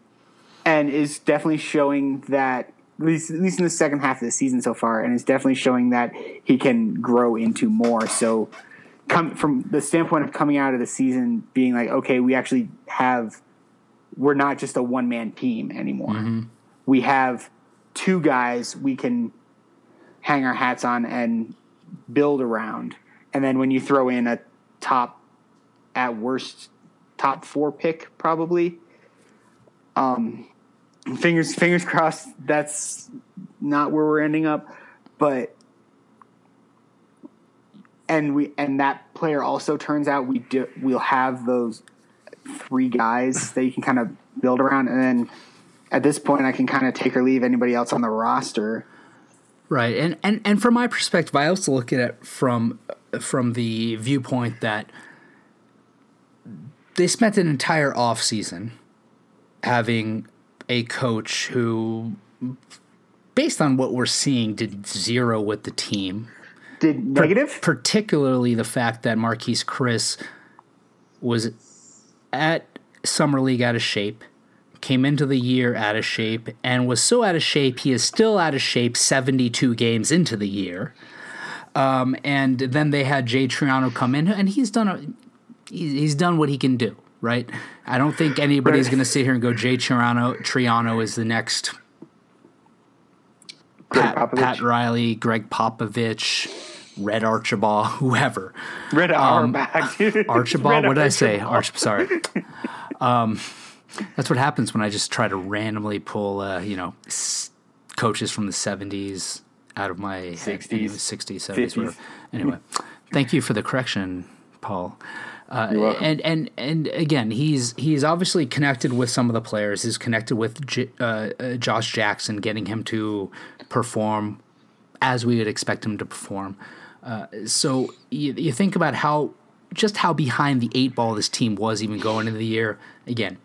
and 0.66 0.90
is 0.90 1.20
definitely 1.20 1.58
showing 1.58 2.22
that 2.22 2.72
at 3.00 3.06
least 3.06 3.32
at 3.32 3.40
least 3.40 3.60
in 3.60 3.64
the 3.64 3.70
second 3.70 4.00
half 4.00 4.22
of 4.22 4.26
the 4.26 4.32
season 4.32 4.62
so 4.62 4.74
far, 4.74 5.02
and 5.02 5.14
is 5.14 5.24
definitely 5.24 5.56
showing 5.56 5.92
that 5.92 6.14
he 6.44 6.58
can 6.58 6.96
grow 6.96 7.36
into 7.36 7.70
more. 7.70 8.08
So, 8.08 8.50
come 9.08 9.36
from 9.36 9.64
the 9.70 9.82
standpoint 9.82 10.26
of 10.26 10.34
coming 10.34 10.58
out 10.58 10.74
of 10.74 10.80
the 10.80 10.86
season, 10.86 11.48
being 11.54 11.74
like, 11.74 11.90
okay, 11.90 12.20
we 12.20 12.36
actually 12.36 12.70
have, 12.88 13.42
we're 14.18 14.34
not 14.34 14.58
just 14.58 14.78
a 14.78 14.84
one 14.84 15.10
man 15.10 15.32
team 15.32 15.72
anymore. 15.72 16.14
We 16.86 17.02
have 17.02 17.50
two 17.94 18.20
guys 18.22 18.76
we 18.76 18.96
can 18.96 19.32
hang 20.22 20.46
our 20.46 20.54
hats 20.54 20.84
on 20.84 21.06
and 21.06 21.56
build 22.12 22.42
around. 22.42 22.96
And 23.34 23.44
then 23.44 23.60
when 23.60 23.72
you 23.72 23.80
throw 23.80 24.10
in 24.10 24.28
a 24.28 24.40
top, 24.80 25.22
at 25.96 26.18
worst, 26.18 26.70
top 27.18 27.46
four 27.46 27.72
pick, 27.72 28.16
probably. 28.18 28.78
Um, 29.96 30.48
fingers 31.18 31.56
fingers 31.56 31.86
crossed. 31.86 32.28
That's 32.46 33.10
not 33.62 33.92
where 33.92 34.06
we're 34.06 34.22
ending 34.22 34.46
up, 34.46 34.76
but 35.18 35.56
and 38.08 38.36
we 38.36 38.52
and 38.58 38.80
that 38.80 39.14
player 39.14 39.42
also 39.42 39.78
turns 39.78 40.08
out 40.08 40.28
we 40.28 40.40
do 40.40 40.68
we'll 40.82 41.00
have 41.00 41.46
those 41.46 41.82
three 42.60 42.90
guys 42.90 43.54
that 43.54 43.64
you 43.64 43.72
can 43.72 43.82
kind 43.82 44.00
of 44.00 44.10
build 44.40 44.60
around, 44.60 44.88
and 44.90 45.02
then 45.02 45.30
at 45.92 46.04
this 46.04 46.20
point 46.20 46.46
I 46.46 46.52
can 46.52 46.68
kind 46.68 46.88
of 46.88 46.94
take 46.94 47.16
or 47.16 47.24
leave 47.24 47.44
anybody 47.44 47.74
else 47.74 47.94
on 47.94 48.02
the 48.02 48.10
roster. 48.10 48.86
Right, 49.68 49.98
and 49.98 50.18
and 50.22 50.42
and 50.46 50.62
from 50.62 50.76
my 50.76 50.88
perspective, 50.88 51.36
I 51.36 51.48
also 51.48 51.72
look 51.72 51.92
at 51.92 52.00
it 52.00 52.26
from 52.26 52.80
from 53.20 53.54
the 53.54 53.96
viewpoint 53.96 54.62
that 54.62 54.92
they 56.96 57.08
spent 57.08 57.38
an 57.38 57.48
entire 57.48 57.96
off 57.96 58.22
season 58.22 58.72
having 59.64 60.28
a 60.70 60.84
coach 60.84 61.48
who, 61.48 62.14
based 63.34 63.62
on 63.62 63.78
what 63.78 63.94
we're 63.94 64.06
seeing, 64.06 64.56
did 64.56 64.86
zero 64.88 65.42
with 65.42 65.64
the 65.64 65.72
team. 65.72 66.28
Did 66.80 67.06
negative? 67.06 67.60
particularly 67.62 68.54
the 68.54 68.64
fact 68.64 69.04
that 69.04 69.18
Marquese 69.18 69.66
Chriss 69.66 70.22
was 71.22 71.52
at 72.34 72.68
summer 73.04 73.40
league 73.40 73.62
out 73.62 73.76
of 73.76 73.82
shape, 73.82 74.24
came 74.86 75.04
into 75.04 75.26
the 75.26 75.40
year 75.40 75.74
out 75.76 75.96
of 75.96 76.06
shape, 76.06 76.50
and 76.64 76.88
was 76.88 77.02
so 77.02 77.24
out 77.24 77.34
of 77.36 77.42
shape 77.42 77.80
he 77.80 77.92
is 77.92 78.04
still 78.04 78.38
out 78.38 78.54
of 78.54 78.62
shape 78.62 78.96
72 78.96 79.74
games 79.74 80.12
into 80.12 80.38
the 80.38 80.48
year. 80.48 80.94
Um, 81.74 82.16
and 82.24 82.60
then 82.60 82.92
they 82.92 83.04
had 83.04 83.26
Jay 83.26 83.48
Triano 83.48 83.92
come 83.94 84.14
in, 84.14 84.28
and 84.28 84.48
he's 84.48 84.70
done 84.70 84.88
a, 84.88 85.02
he's, 85.74 86.14
done 86.14 86.38
what 86.38 86.50
he 86.50 86.58
can 86.60 86.78
do. 86.78 86.96
Right, 87.20 87.50
I 87.88 87.98
don't 87.98 88.16
think 88.16 88.38
anybody's 88.38 88.86
Right. 88.86 88.92
going 88.92 89.00
to 89.00 89.06
sit 89.06 89.24
here 89.26 89.34
and 89.34 89.42
go 89.42 89.54
Jay 89.54 89.76
Triano. 89.78 90.38
Triano 90.44 91.02
is 91.04 91.16
the 91.16 91.26
next 91.26 91.74
Pat, 93.92 94.32
Pat 94.36 94.62
Riley, 94.62 95.16
Gregg 95.16 95.50
Popovich, 95.50 96.48
Red 96.98 97.24
Archibald, 97.24 97.88
whoever. 98.00 98.54
Red 98.94 99.12
Auerbach, 99.12 99.76
um, 99.76 100.26
Archibald. 100.30 100.84
Red 100.84 100.88
What 100.88 100.94
did 100.94 101.04
I 101.04 101.10
say? 101.10 101.40
Archibald. 101.40 101.56
Arch. 101.56 101.78
Sorry. 101.78 102.08
Um, 103.02 103.42
that's 104.16 104.30
what 104.30 104.38
happens 104.38 104.74
when 104.74 104.82
I 104.84 104.90
just 104.90 105.12
try 105.12 105.28
to 105.28 105.36
randomly 105.36 106.00
pull, 106.00 106.40
uh, 106.42 106.60
you 106.60 106.76
know, 106.76 106.94
s- 107.08 107.52
coaches 107.96 108.32
from 108.32 108.46
the 108.46 108.52
'70s 108.54 109.42
out 109.78 109.92
of 109.92 110.00
my 110.00 110.20
60s, 110.36 110.72
Anyway, 110.74 110.88
'60s, 110.96 111.36
'70s, 111.42 111.56
50s. 111.56 111.78
whatever. 111.78 111.96
Anyway, 112.34 112.58
thank 113.14 113.34
you 113.34 113.42
for 113.42 113.54
the 113.54 113.64
correction, 113.64 114.26
Paul. 114.62 114.98
Uh, 115.48 115.96
and 116.02 116.22
and 116.22 116.50
and 116.58 116.88
again, 116.88 117.30
he's 117.32 117.74
he's 117.78 118.04
obviously 118.04 118.46
connected 118.48 118.92
with 118.94 119.10
some 119.10 119.30
of 119.30 119.34
the 119.34 119.42
players. 119.42 119.84
He's 119.84 119.98
connected 119.98 120.36
with 120.38 120.66
J- 120.66 120.90
uh, 121.00 121.30
uh, 121.40 121.54
Josh 121.56 121.92
Jackson, 121.94 122.38
getting 122.38 122.66
him 122.66 122.84
to 122.86 123.30
perform 123.70 124.40
as 125.02 125.26
we 125.26 125.38
would 125.38 125.48
expect 125.48 125.86
him 125.86 125.98
to 126.00 126.06
perform. 126.06 126.58
Uh, 127.04 127.28
so 127.46 127.94
you, 128.10 128.34
you 128.34 128.52
think 128.52 128.76
about 128.76 128.96
how 128.96 129.32
just 129.74 129.98
how 129.98 130.14
behind 130.14 130.62
the 130.62 130.72
eight 130.74 130.96
ball 130.96 131.14
this 131.14 131.30
team 131.30 131.54
was 131.56 131.84
even 131.84 132.00
going 132.00 132.26
into 132.28 132.40
the 132.40 132.46
year. 132.46 132.80
Again, 133.06 133.38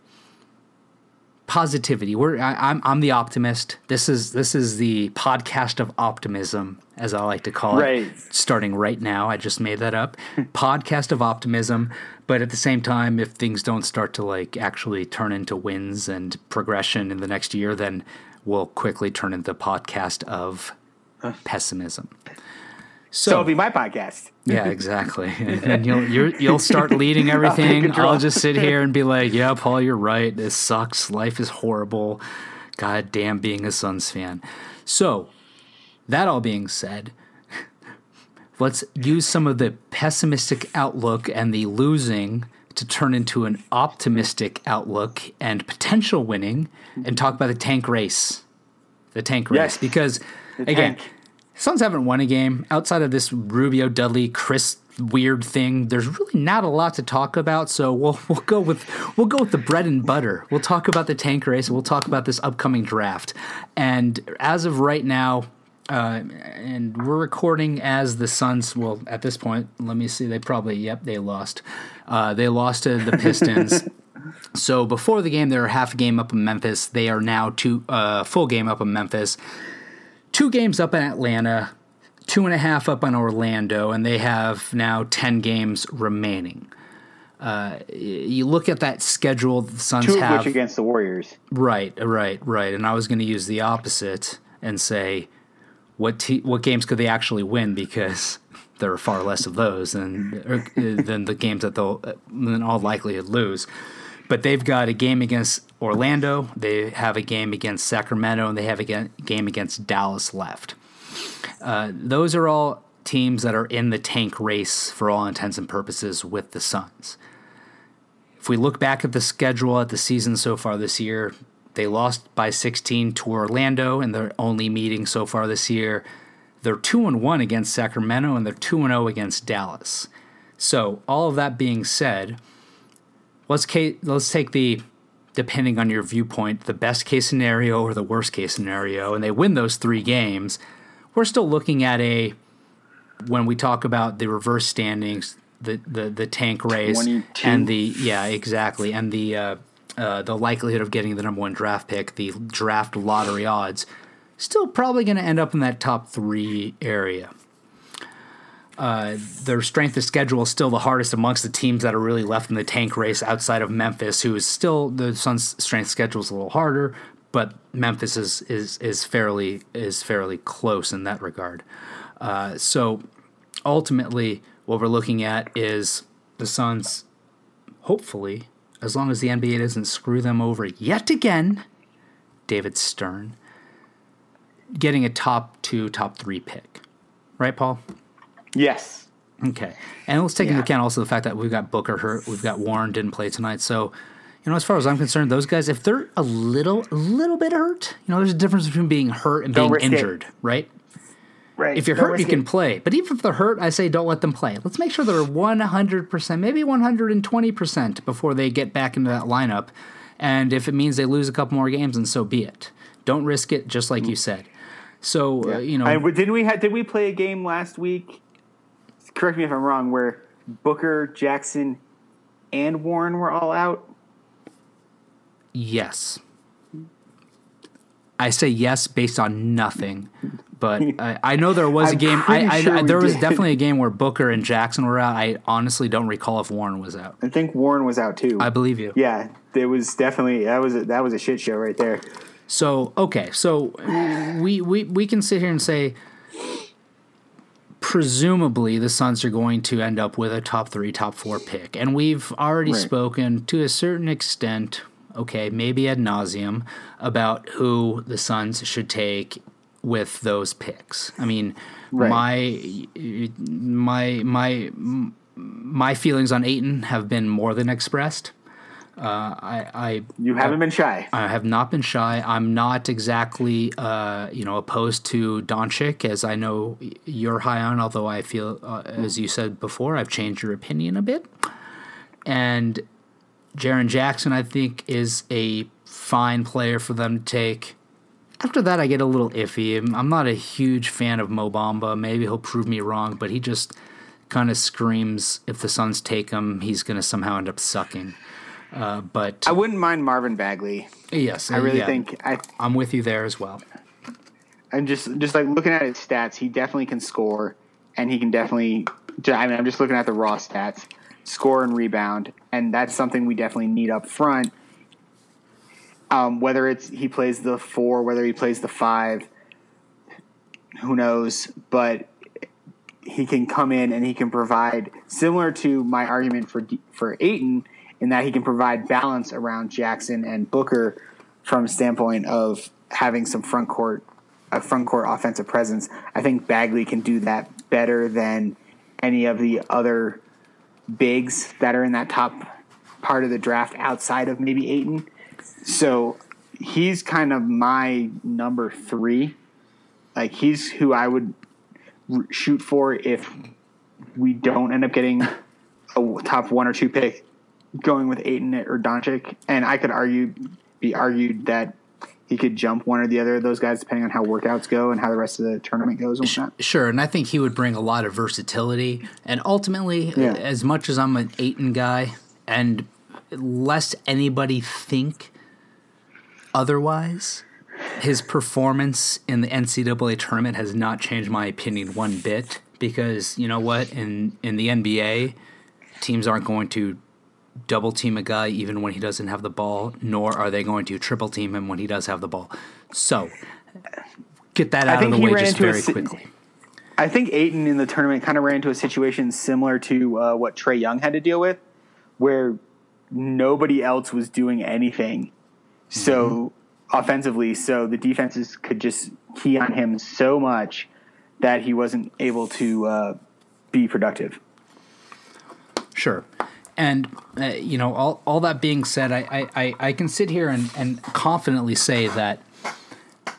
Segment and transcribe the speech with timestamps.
[1.50, 2.14] positivity.
[2.14, 3.76] We're I, I'm I'm the optimist.
[3.88, 8.12] This is this is the podcast of optimism, as I like to call it.
[8.30, 10.16] Starting right now, I just made that up.
[10.54, 11.90] podcast of optimism,
[12.28, 16.09] but at the same time, if things don't start to like actually turn into wins
[16.09, 18.04] and progression in the next year, then
[18.45, 20.71] we'll quickly turn into the podcast of
[21.42, 22.09] pessimism.
[23.10, 24.30] So it'll be my podcast.
[24.44, 25.32] Yeah, exactly.
[25.38, 27.82] And you'll you're, you'll start leading everything.
[27.82, 28.10] control.
[28.10, 30.34] I'll just sit here and be like, "Yeah, Paul, you're right.
[30.36, 31.10] This sucks.
[31.10, 32.20] Life is horrible."
[32.76, 34.40] God damn being a Suns fan.
[34.86, 35.28] So,
[36.08, 37.12] that all being said,
[38.58, 44.62] let's use some of the pessimistic outlook and the losing to turn into an optimistic
[44.66, 46.68] outlook and potential winning
[47.04, 48.44] and talk about the tank race.
[49.12, 49.58] The tank race.
[49.58, 49.76] Yes.
[49.76, 50.20] Because,
[50.56, 51.10] The again, tank.
[51.60, 55.88] Suns haven't won a game outside of this Rubio Dudley Chriss weird thing.
[55.88, 58.86] There's really not a lot to talk about, so we'll we'll go with
[59.18, 60.46] we'll go with the bread and butter.
[60.50, 61.68] We'll talk about the tank race.
[61.68, 63.34] We'll talk about this upcoming draft.
[63.76, 65.44] And as of right now,
[65.90, 66.22] uh,
[66.54, 68.74] and we're recording as the Suns.
[68.74, 70.26] Well, at this point, let me see.
[70.26, 71.60] They probably yep they lost.
[72.08, 73.86] Uh, they lost to the Pistons.
[74.54, 76.86] so before the game, they were half a game up in Memphis.
[76.86, 79.36] They are now two uh, full game up in Memphis
[80.32, 81.70] two games up in Atlanta,
[82.26, 86.70] two and a half up in Orlando, and they have now 10 games remaining.
[87.38, 90.38] Uh, you look at that schedule the Suns Two of have.
[90.40, 91.37] which against the Warriors.
[91.50, 92.75] right, right, right.
[92.75, 95.28] And I was going to use the opposite and say,
[95.96, 97.75] what te- what games could they actually win?
[97.75, 98.38] Because
[98.78, 102.62] there are far less of those than uh, than the games that they'll uh, in
[102.62, 103.66] all likelihood lose.
[104.30, 108.62] But they've got a game against Orlando, they have a game against Sacramento, and they
[108.62, 110.76] have a game against Dallas left.
[111.60, 115.68] Uh, those are all teams that are in the tank race for all intents and
[115.68, 117.18] purposes with the Suns.
[118.38, 121.34] If we look back at the schedule at the season so far this year,
[121.75, 126.04] they lost by 16 to Orlando in their only meeting so far this year.
[126.62, 130.06] They're 2 and 1 against Sacramento and they're 2 and 0 against Dallas.
[130.56, 132.38] So, all of that being said,
[133.50, 134.80] let's ca- let's take the
[135.35, 139.30] depending on your viewpoint, the best case scenario or the worst case scenario and they
[139.30, 140.59] win those 3 games.
[141.14, 142.33] We're still looking at a
[143.26, 147.49] when we talk about the reverse standings, the the, the tank race 22.
[147.49, 149.57] and the yeah exactly and the uh,
[149.99, 153.85] uh, the likelihood of getting the number one draft pick, the draft lottery odds,
[154.37, 157.30] still probably going to end up in that top three area.
[158.78, 162.22] Uh, their strength of schedule is still the hardest amongst the teams that are really
[162.22, 166.20] left in the tank race outside of Memphis, who is still the Suns' strength schedule
[166.22, 166.94] is a little harder,
[167.32, 171.62] but Memphis is is is fairly is fairly close in that regard.
[172.20, 173.02] Uh, so
[173.64, 176.04] ultimately, what we're looking at is
[176.38, 177.04] the Suns,
[177.82, 178.48] hopefully,
[178.80, 181.64] as long as the NBA doesn't screw them over yet again,
[182.46, 183.36] David Stern,
[184.78, 186.80] getting a top two, top three pick.
[187.38, 187.80] Right, Paul?
[188.54, 189.07] Yes.
[189.45, 189.75] Okay.
[190.07, 192.59] And let's take into account also the fact that we've got Booker hurt, we've got
[192.59, 193.61] Warren didn't play tonight.
[193.61, 193.92] So,
[194.45, 197.37] you know, as far as I'm concerned, those guys, if they're a little, a little
[197.37, 199.92] bit hurt, you know, there's a difference between being hurt and Don't being risk it.
[199.95, 200.71] injured, right?
[201.57, 201.76] Right.
[201.76, 202.47] If you're Don't hurt, you can it.
[202.47, 202.78] play.
[202.78, 204.57] But even if they're hurt, I say don't let them play.
[204.64, 209.69] Let's make sure they're 100%, maybe 120% before they get back into that lineup.
[210.19, 212.71] And if it means they lose a couple more games, and so be it.
[213.04, 214.45] Don't risk it, just like you said.
[215.00, 218.21] So, uh, you know, I, didn't we have, did we play a game last week?
[219.20, 219.90] Correct me if I'm wrong.
[219.90, 221.78] Where Booker, Jackson,
[222.54, 223.86] and Warren were all out.
[225.52, 226.18] Yes.
[228.18, 230.08] I say yes based on nothing,
[230.58, 232.22] but I, I know there was a game.
[232.28, 233.20] I, I, sure I there was did.
[233.20, 235.16] definitely a game where Booker and Jackson were out.
[235.16, 237.18] I honestly don't recall if Warren was out.
[237.20, 238.38] I think Warren was out too.
[238.40, 238.94] I believe you.
[238.96, 242.00] yeah, there was definitely that was a, that was a shit show right there.
[242.46, 243.74] So okay, so
[244.40, 245.94] we we we can sit here and say,
[247.80, 251.76] presumably the Suns are going to end up with a top three, top four pick,
[251.76, 252.80] and we've already Right.
[252.80, 254.82] spoken to a certain extent,
[255.16, 256.62] okay, maybe ad nauseum,
[256.99, 259.42] about who the Suns should take
[259.82, 261.10] with those picks.
[261.18, 261.54] I mean,
[261.90, 262.10] Right.
[262.10, 262.87] my
[263.38, 264.70] my my
[265.37, 268.32] my feelings on Ayton have been more than expressed.
[269.00, 271.09] Uh, I, I You haven't been shy.
[271.12, 272.23] I have not been shy.
[272.26, 276.76] I'm not exactly, uh, you know, opposed to Doncic, as I know
[277.07, 277.80] you're high on.
[277.80, 281.25] Although I feel, uh, as you said before, I've changed your opinion a bit.
[282.26, 282.80] And
[283.57, 287.76] Jaren Jackson, I think, is a fine player for them to take.
[288.42, 289.75] After that, I get a little iffy.
[289.76, 291.99] I'm- I'm not a huge fan of Mo Bamba.
[291.99, 293.73] Maybe he'll prove me wrong, but he just
[294.28, 298.14] kind of screams if the Suns take him, he's going to somehow end up sucking.
[298.72, 300.88] Uh, but I wouldn't mind Marvin Bagley.
[301.10, 301.86] yes, I really yeah.
[301.86, 303.60] think I I'm with you there as well.
[304.72, 306.36] I'm just just like looking at his stats.
[306.36, 307.56] He definitely can score,
[307.96, 308.86] and he can definitely.
[309.26, 310.86] I mean, I'm just looking at the raw stats,
[311.24, 314.52] score and rebound, and that's something we definitely need up front.
[316.12, 319.26] Um, whether it's he plays the four, whether he plays the five,
[320.80, 321.48] who knows?
[321.70, 322.08] But
[323.04, 327.64] he can come in and he can provide similar to my argument for for Ayton
[328.00, 330.97] in that he can provide balance around Jackson and Booker
[331.42, 334.02] from standpoint of having some front court
[334.52, 335.88] a front court offensive presence.
[336.12, 338.57] I think Bagley can do that better than
[339.00, 340.21] any of the other
[340.99, 342.33] bigs that are in that top
[343.00, 345.07] part of the draft outside of maybe Ayton.
[345.62, 346.16] So
[346.59, 349.37] he's kind of my number three.
[350.16, 351.33] Like he's who I would
[352.30, 353.33] shoot for if
[354.16, 357.25] we don't end up getting a top one or two pick
[357.78, 359.36] going with Ayton or Doncic.
[359.48, 360.34] And I could argue,
[360.80, 361.74] be argued that
[362.28, 364.92] he could jump one or the other of those guys depending on how workouts go
[364.92, 366.20] and how the rest of the tournament goes.
[366.20, 366.52] And whatnot.
[366.60, 369.08] Sure, and I think he would bring a lot of versatility.
[369.24, 370.34] And ultimately, Yeah.
[370.34, 372.14] as much as I'm an Ayton guy,
[372.46, 372.86] and
[373.32, 375.32] lest anybody think
[376.54, 377.44] otherwise,
[378.00, 382.60] his performance in the NCAA tournament has not changed my opinion one bit.
[382.78, 385.34] Because you know what, in in the NBA,
[386.00, 386.96] teams aren't going to
[387.66, 390.85] double team a guy even when he doesn't have the ball, nor are they going
[390.87, 392.50] to triple team him when he does have the ball.
[392.92, 393.30] So
[394.54, 396.26] get that out of the way just very si- quickly.
[396.99, 400.35] I think Ayton in the tournament kind of ran into a situation similar to uh,
[400.35, 401.59] what Trae Young had to deal with,
[402.19, 402.59] where
[403.11, 405.33] nobody else was doing anything.
[405.88, 406.52] So
[406.92, 410.88] offensively, so the defenses could just key on him so much
[411.40, 413.14] that he wasn't able to uh,
[413.73, 414.38] be productive.
[415.95, 416.25] Sure.
[416.80, 420.49] And uh, you know, all, all that being said, I, I, I, can sit here
[420.49, 422.40] and, and confidently say that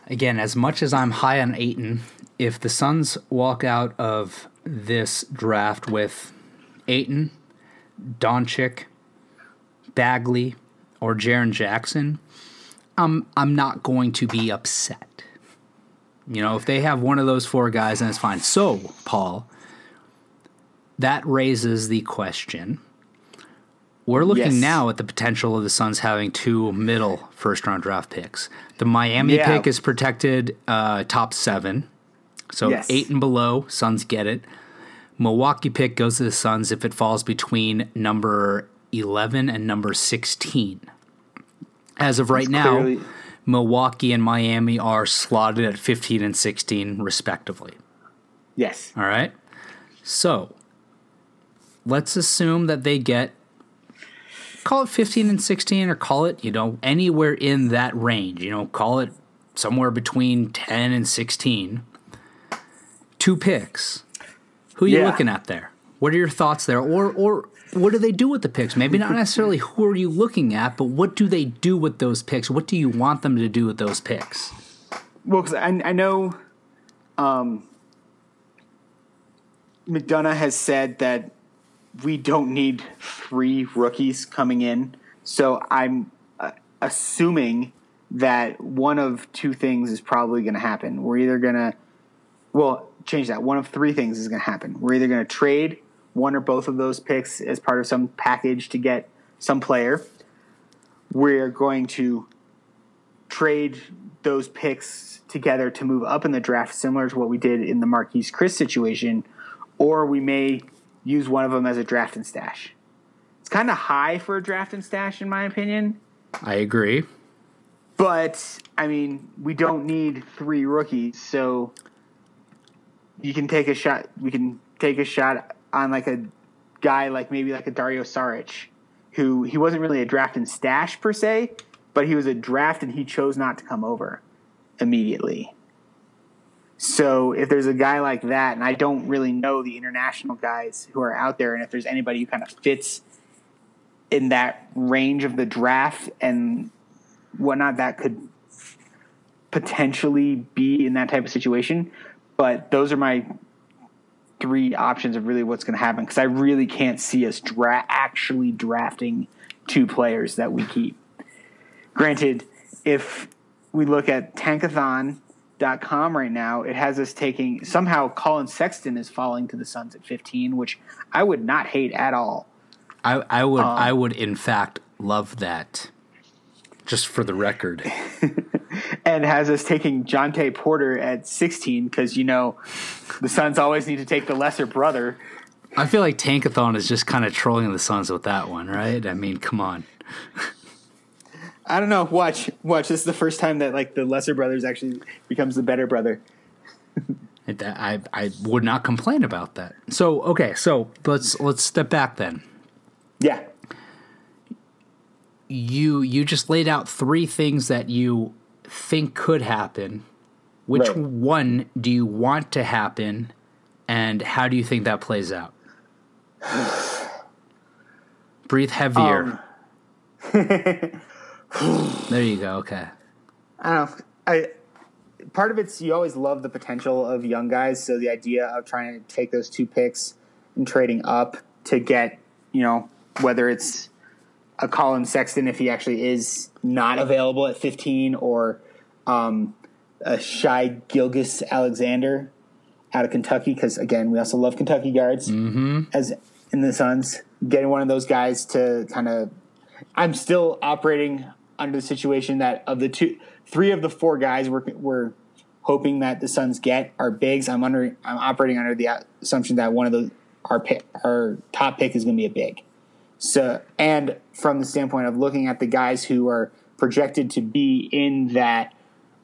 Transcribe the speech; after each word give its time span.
again, 0.05 0.37
as 0.39 0.55
much 0.55 0.83
as 0.83 0.93
I'm 0.93 1.09
high 1.09 1.41
on 1.41 1.55
Ayton, 1.55 2.01
if 2.37 2.59
the 2.59 2.69
Suns 2.69 3.17
walk 3.31 3.63
out 3.63 3.99
of 3.99 4.47
this 4.63 5.25
draft 5.33 5.89
with 5.89 6.31
Ayton, 6.87 7.31
Doncic, 8.19 8.83
Bagley, 9.95 10.53
or 10.99 11.15
Jaren 11.15 11.51
Jackson, 11.51 12.19
I'm 12.95 13.25
I'm 13.35 13.55
not 13.55 13.81
going 13.81 14.11
to 14.11 14.27
be 14.27 14.51
upset. 14.51 15.23
You 16.27 16.43
know, 16.43 16.57
if 16.57 16.65
they 16.65 16.81
have 16.81 17.01
one 17.01 17.17
of 17.17 17.25
those 17.25 17.47
four 17.47 17.71
guys, 17.71 18.01
then 18.01 18.09
it's 18.09 18.19
fine. 18.19 18.41
So, 18.41 18.93
Paul, 19.03 19.49
that 20.99 21.25
raises 21.25 21.87
the 21.87 22.01
question. 22.01 22.79
We're 24.05 24.23
looking 24.25 24.45
Yes. 24.45 24.53
now 24.61 24.89
at 24.89 24.97
the 24.97 25.03
potential 25.03 25.55
of 25.55 25.63
the 25.63 25.69
Suns 25.69 25.99
having 25.99 26.31
two 26.31 26.71
middle 26.73 27.29
first 27.35 27.65
round 27.67 27.83
draft 27.83 28.09
picks. 28.09 28.49
The 28.77 28.85
Miami 28.85 29.35
Yeah. 29.35 29.45
pick 29.47 29.67
is 29.67 29.79
protected 29.79 30.57
uh, 30.67 31.03
top 31.07 31.33
seven. 31.33 31.87
So 32.51 32.69
Yes. 32.69 32.87
eight 32.89 33.09
and 33.09 33.19
below, 33.19 33.65
Suns 33.67 34.03
get 34.03 34.25
it. 34.27 34.43
Milwaukee 35.17 35.69
pick 35.69 35.95
goes 35.95 36.17
to 36.17 36.23
the 36.23 36.31
Suns 36.31 36.71
if 36.71 36.83
it 36.83 36.93
falls 36.93 37.21
between 37.23 37.89
number 37.93 38.67
11 38.91 39.49
and 39.49 39.67
number 39.67 39.93
16. 39.93 40.81
As 41.97 42.17
of 42.17 42.29
right 42.31 42.49
now, 42.49 42.71
clearly- 42.81 42.99
Milwaukee 43.45 44.11
and 44.11 44.23
Miami 44.23 44.79
are 44.79 45.05
slotted 45.05 45.63
at 45.65 45.77
15 45.77 46.23
and 46.23 46.35
16, 46.35 47.01
respectively. 47.01 47.73
Yes. 48.55 48.91
All 48.97 49.03
right. 49.03 49.31
So 50.03 50.53
let's 51.85 52.15
assume 52.15 52.65
that 52.67 52.83
they 52.83 52.97
get, 52.97 53.33
call 54.63 54.83
it 54.83 54.89
15 54.89 55.29
and 55.29 55.41
16, 55.41 55.89
or 55.89 55.95
call 55.95 56.25
it, 56.25 56.43
you 56.43 56.51
know, 56.51 56.77
anywhere 56.83 57.33
in 57.33 57.69
that 57.69 57.95
range. 57.95 58.41
You 58.41 58.51
know, 58.51 58.65
call 58.67 58.99
it 58.99 59.11
somewhere 59.55 59.91
between 59.91 60.49
10 60.51 60.91
and 60.91 61.07
16. 61.07 61.83
Two 63.19 63.37
picks. 63.37 64.03
Who 64.75 64.85
are 64.85 64.87
you 64.87 64.99
Yeah. 64.99 65.05
looking 65.07 65.29
at 65.29 65.45
there? 65.45 65.71
What 65.99 66.13
are 66.13 66.17
your 66.17 66.29
thoughts 66.29 66.65
there? 66.65 66.79
Or, 66.79 67.11
or, 67.11 67.47
what 67.73 67.91
do 67.93 67.99
they 67.99 68.11
do 68.11 68.27
with 68.27 68.41
the 68.41 68.49
picks? 68.49 68.75
Maybe 68.75 68.97
not 68.97 69.11
necessarily 69.15 69.57
who 69.57 69.85
are 69.85 69.95
you 69.95 70.09
looking 70.09 70.53
at, 70.53 70.75
but 70.77 70.85
what 70.85 71.15
do 71.15 71.27
they 71.27 71.45
do 71.45 71.77
with 71.77 71.99
those 71.99 72.23
picks? 72.23 72.49
What 72.49 72.67
do 72.67 72.75
you 72.75 72.89
want 72.89 73.21
them 73.21 73.35
to 73.37 73.47
do 73.47 73.65
with 73.67 73.77
those 73.77 73.99
picks? 74.01 74.51
Well, 75.25 75.43
because 75.43 75.53
I, 75.53 75.67
I 75.85 75.91
know 75.91 76.35
um, 77.17 77.67
McDonough 79.87 80.35
has 80.35 80.55
said 80.55 80.99
that 80.99 81.31
we 82.03 82.17
don't 82.17 82.53
need 82.53 82.83
three 82.99 83.65
rookies 83.75 84.25
coming 84.25 84.61
in. 84.61 84.95
So 85.23 85.61
I'm 85.69 86.11
uh, 86.39 86.51
assuming 86.81 87.73
that 88.11 88.59
one 88.61 88.99
of 88.99 89.31
two 89.31 89.53
things 89.53 89.91
is 89.91 90.01
probably 90.01 90.41
going 90.41 90.53
to 90.53 90.59
happen. 90.59 91.03
We're 91.03 91.17
either 91.17 91.37
going 91.37 91.55
to, 91.55 91.73
well, 92.53 92.89
change 93.05 93.27
that. 93.27 93.43
One 93.43 93.57
of 93.57 93.67
three 93.67 93.93
things 93.93 94.19
is 94.19 94.27
going 94.27 94.39
to 94.39 94.45
happen. 94.45 94.79
We're 94.79 94.95
either 94.95 95.07
going 95.07 95.25
to 95.25 95.33
trade 95.33 95.79
one 96.13 96.35
or 96.35 96.41
both 96.41 96.67
of 96.67 96.77
those 96.77 96.99
picks 96.99 97.39
as 97.39 97.59
part 97.59 97.79
of 97.79 97.87
some 97.87 98.09
package 98.09 98.69
to 98.69 98.77
get 98.77 99.07
some 99.39 99.59
player. 99.59 100.05
We're 101.11 101.49
going 101.49 101.87
to 101.87 102.27
trade 103.29 103.81
those 104.23 104.49
picks 104.49 105.21
together 105.27 105.71
to 105.71 105.85
move 105.85 106.03
up 106.03 106.25
in 106.25 106.31
the 106.31 106.39
draft, 106.39 106.75
similar 106.75 107.09
to 107.09 107.17
what 107.17 107.29
we 107.29 107.37
did 107.37 107.61
in 107.61 107.79
the 107.79 107.87
Marquese 107.87 108.31
Chriss 108.31 108.51
situation, 108.51 109.23
or 109.77 110.05
we 110.05 110.19
may 110.19 110.61
use 111.03 111.27
one 111.29 111.45
of 111.45 111.51
them 111.51 111.65
as 111.65 111.77
a 111.77 111.83
draft 111.83 112.15
and 112.15 112.25
stash. 112.25 112.73
It's 113.39 113.49
kind 113.49 113.69
of 113.69 113.77
high 113.77 114.19
for 114.19 114.37
a 114.37 114.43
draft 114.43 114.73
and 114.73 114.83
stash, 114.83 115.21
in 115.21 115.29
my 115.29 115.43
opinion, 115.43 115.99
I 116.41 116.55
agree. 116.55 117.03
but 117.97 118.59
I 118.77 118.87
mean, 118.87 119.29
we 119.41 119.53
don't 119.53 119.85
need 119.85 120.23
three 120.37 120.65
rookies, 120.65 121.21
so 121.21 121.73
you 123.21 123.33
can 123.33 123.47
take 123.47 123.67
a 123.67 123.73
shot. 123.73 124.07
We 124.19 124.31
can 124.31 124.59
take 124.79 124.97
a 124.97 125.05
shot 125.05 125.55
on 125.73 125.91
like 125.91 126.07
a 126.07 126.23
guy 126.81 127.09
like 127.09 127.31
maybe 127.31 127.51
like 127.51 127.67
a 127.67 127.71
Dario 127.71 128.03
Saric, 128.03 128.67
who 129.11 129.43
he 129.43 129.57
wasn't 129.57 129.81
really 129.81 130.01
a 130.01 130.05
draft 130.05 130.35
and 130.35 130.47
stash 130.49 130.99
per 130.99 131.13
se, 131.13 131.51
but 131.93 132.07
he 132.07 132.15
was 132.15 132.25
a 132.25 132.33
draft 132.33 132.81
and 132.83 132.93
he 132.93 133.05
chose 133.05 133.37
not 133.37 133.57
to 133.59 133.63
come 133.63 133.83
over 133.83 134.21
immediately. 134.79 135.53
So 136.83 137.33
if 137.33 137.47
there's 137.47 137.67
a 137.67 137.75
guy 137.75 137.99
like 137.99 138.23
that, 138.23 138.55
and 138.55 138.63
I 138.63 138.73
don't 138.73 139.07
really 139.07 139.31
know 139.31 139.61
the 139.61 139.77
international 139.77 140.35
guys 140.35 140.87
who 140.91 141.01
are 141.01 141.15
out 141.15 141.37
there, 141.37 141.53
and 141.53 141.63
if 141.63 141.69
there's 141.69 141.85
anybody 141.85 142.21
who 142.21 142.25
kind 142.25 142.41
of 142.41 142.49
fits 142.63 143.03
in 144.09 144.29
that 144.29 144.67
range 144.73 145.23
of 145.23 145.35
the 145.35 145.45
draft 145.45 146.09
and 146.19 146.71
whatnot, 147.37 147.77
that 147.77 147.99
could 147.99 148.27
potentially 149.51 150.37
be 150.37 150.83
in 150.83 150.93
that 150.93 151.09
type 151.09 151.23
of 151.23 151.29
situation. 151.29 151.91
But 152.35 152.71
those 152.71 152.91
are 152.91 152.97
my 152.97 153.27
three 154.39 154.73
options 154.73 155.15
of 155.15 155.27
really 155.27 155.43
what's 155.43 155.63
going 155.63 155.77
to 155.77 155.85
happen 155.85 156.03
because 156.03 156.17
I 156.17 156.23
really 156.23 156.65
can't 156.65 156.99
see 156.99 157.27
us 157.27 157.41
dra- 157.41 157.85
actually 157.89 158.51
drafting 158.51 159.27
two 159.67 159.85
players 159.85 160.37
that 160.37 160.51
we 160.51 160.65
keep. 160.65 160.97
Granted, 161.93 162.43
if 162.83 163.27
we 163.71 163.85
look 163.85 164.09
at 164.09 164.35
tankathon.com 165.61 166.17
right 166.17 166.31
now, 166.31 166.63
it 166.63 166.75
has 166.75 166.99
us 166.99 167.13
taking 167.13 167.63
somehow 167.63 168.09
Collin 168.09 168.47
Sexton 168.47 168.97
is 168.97 169.09
falling 169.09 169.47
to 169.49 169.55
the 169.55 169.65
Suns 169.65 169.95
at 169.95 170.05
15, 170.05 170.57
which 170.57 170.79
I 171.11 171.23
would 171.23 171.43
not 171.43 171.67
hate 171.67 171.91
at 171.93 172.13
all. 172.13 172.47
I, 173.03 173.23
I 173.29 173.45
would 173.45 173.63
um, 173.63 173.77
I 173.77 173.93
would 173.93 174.13
in 174.13 174.35
fact 174.35 174.79
love 174.99 175.37
that. 175.37 175.89
Just 176.85 177.07
for 177.07 177.23
the 177.23 177.33
record. 177.33 177.89
and 179.05 179.23
has 179.23 179.49
us 179.49 179.63
taking 179.63 180.03
Jontay 180.03 180.53
Porter 180.53 180.97
at 180.99 181.27
16 181.27 181.85
because 181.85 182.17
you 182.17 182.23
know 182.23 182.57
the 183.21 183.29
Suns 183.29 183.57
always 183.57 183.87
need 183.87 183.97
to 183.97 184.05
take 184.05 184.27
the 184.27 184.35
lesser 184.35 184.65
brother. 184.65 185.17
I 185.77 185.85
feel 185.85 186.01
like 186.01 186.17
Tankathon 186.17 186.75
is 186.75 186.87
just 186.87 187.07
kind 187.07 187.23
of 187.23 187.33
trolling 187.33 187.71
the 187.71 187.79
Suns 187.79 188.11
with 188.11 188.23
that 188.23 188.49
one, 188.49 188.67
right? 188.67 189.05
I 189.05 189.13
mean, 189.13 189.37
come 189.37 189.61
on. 189.61 189.85
I 191.71 191.79
don't 191.79 191.87
know. 191.87 192.03
Watch, 192.03 192.49
watch. 192.63 192.89
This 192.89 192.99
is 192.99 193.05
the 193.05 193.13
first 193.13 193.39
time 193.39 193.59
that 193.59 193.73
like 193.73 193.95
the 193.95 194.03
lesser 194.03 194.35
brothers 194.35 194.65
actually 194.65 195.01
becomes 195.29 195.55
the 195.55 195.63
better 195.63 195.87
brother. 195.87 196.19
I 197.47 198.01
I 198.11 198.31
would 198.43 198.65
not 198.65 198.83
complain 198.83 199.23
about 199.23 199.55
that. 199.55 199.75
So 199.89 200.21
okay, 200.23 200.53
so 200.53 200.91
let's 201.05 201.39
let's 201.39 201.63
step 201.63 201.89
back 201.89 202.17
then. 202.17 202.43
Yeah, 203.19 203.43
you 205.47 206.01
you 206.01 206.25
just 206.25 206.49
laid 206.49 206.67
out 206.67 206.89
three 206.89 207.25
things 207.25 207.69
that 207.69 207.89
you 207.89 208.33
think 208.65 209.15
could 209.15 209.41
happen. 209.41 210.03
Which 210.65 210.89
Right. 210.89 210.97
one 210.97 211.69
do 211.79 211.89
you 211.89 212.05
want 212.05 212.51
to 212.51 212.63
happen, 212.65 213.31
and 213.87 214.21
how 214.21 214.49
do 214.49 214.57
you 214.57 214.63
think 214.65 214.83
that 214.83 214.99
plays 214.99 215.31
out? 215.31 215.53
Breathe 218.49 218.71
heavier. 218.71 219.39
Um. 220.33 221.01
there 222.09 222.23
you 222.23 222.37
go. 222.37 222.57
Okay. 222.57 222.87
I 223.59 223.75
don't 223.75 223.89
know. 223.89 224.05
I 224.27 224.47
part 225.33 225.51
of 225.51 225.59
it's 225.59 225.81
you 225.81 225.93
always 225.93 226.15
love 226.15 226.41
the 226.41 226.49
potential 226.49 227.05
of 227.05 227.23
young 227.23 227.47
guys, 227.47 227.83
so 227.83 227.99
the 227.99 228.09
idea 228.09 228.47
of 228.47 228.65
trying 228.65 229.03
to 229.03 229.13
take 229.13 229.31
those 229.31 229.49
two 229.49 229.65
picks 229.65 230.15
and 230.55 230.67
trading 230.67 231.05
up 231.05 231.37
to 231.65 231.79
get, 231.79 232.19
you 232.51 232.61
know, 232.61 232.89
whether 233.21 233.49
it's 233.49 233.89
a 234.59 234.67
Collin 234.67 235.05
Sexton 235.05 235.47
if 235.47 235.59
he 235.59 235.69
actually 235.69 236.05
is 236.07 236.49
not 236.63 236.99
available 236.99 237.47
at 237.47 237.57
15 237.57 238.15
or 238.15 238.59
um, 239.07 239.55
a 240.01 240.19
Shy 240.19 240.81
Gilgis 240.87 241.43
Alexander 241.49 242.31
out 242.93 243.05
of 243.05 243.11
Kentucky 243.11 243.53
because 243.53 243.77
again 243.77 244.11
we 244.11 244.19
also 244.19 244.37
love 244.37 244.57
Kentucky 244.57 244.91
guards 244.91 245.29
as 245.93 246.13
in 246.51 246.61
the 246.61 246.73
Suns 246.73 247.21
getting 247.47 247.69
one 247.69 247.81
of 247.81 247.87
those 247.87 248.05
guys 248.05 248.45
to 248.47 248.85
kind 248.91 249.07
of 249.07 249.31
I'm 249.95 250.13
still 250.13 250.59
operating 250.61 251.25
under 251.61 251.77
the 251.77 251.85
situation 251.85 252.39
that 252.39 252.63
of 252.67 252.79
the 252.79 252.89
two, 252.89 253.17
three 253.45 253.71
of 253.71 253.81
the 253.81 253.89
four 253.89 254.17
guys 254.17 254.49
we're, 254.49 254.63
we're 254.73 255.13
hoping 255.61 255.99
that 255.99 256.19
the 256.19 256.27
Suns 256.27 256.59
get 256.59 256.93
are 256.97 257.11
bigs. 257.11 257.47
I'm 257.47 257.63
under, 257.63 257.95
I'm 258.03 258.17
operating 258.17 258.57
under 258.57 258.75
the 258.75 259.05
assumption 259.21 259.57
that 259.57 259.73
one 259.73 259.85
of 259.85 259.91
the 259.91 260.11
our 260.45 260.59
pick, 260.59 260.83
our 261.03 261.37
top 261.51 261.77
pick 261.77 261.95
is 261.95 262.03
going 262.03 262.17
to 262.17 262.21
be 262.21 262.25
a 262.25 262.29
big. 262.29 262.63
So, 263.19 263.61
and 263.77 264.17
from 264.33 264.59
the 264.59 264.65
standpoint 264.65 265.07
of 265.07 265.15
looking 265.15 265.47
at 265.47 265.59
the 265.59 265.67
guys 265.67 266.05
who 266.05 266.27
are 266.27 266.51
projected 266.77 267.29
to 267.31 267.41
be 267.41 267.87
in 267.91 268.29
that 268.33 268.73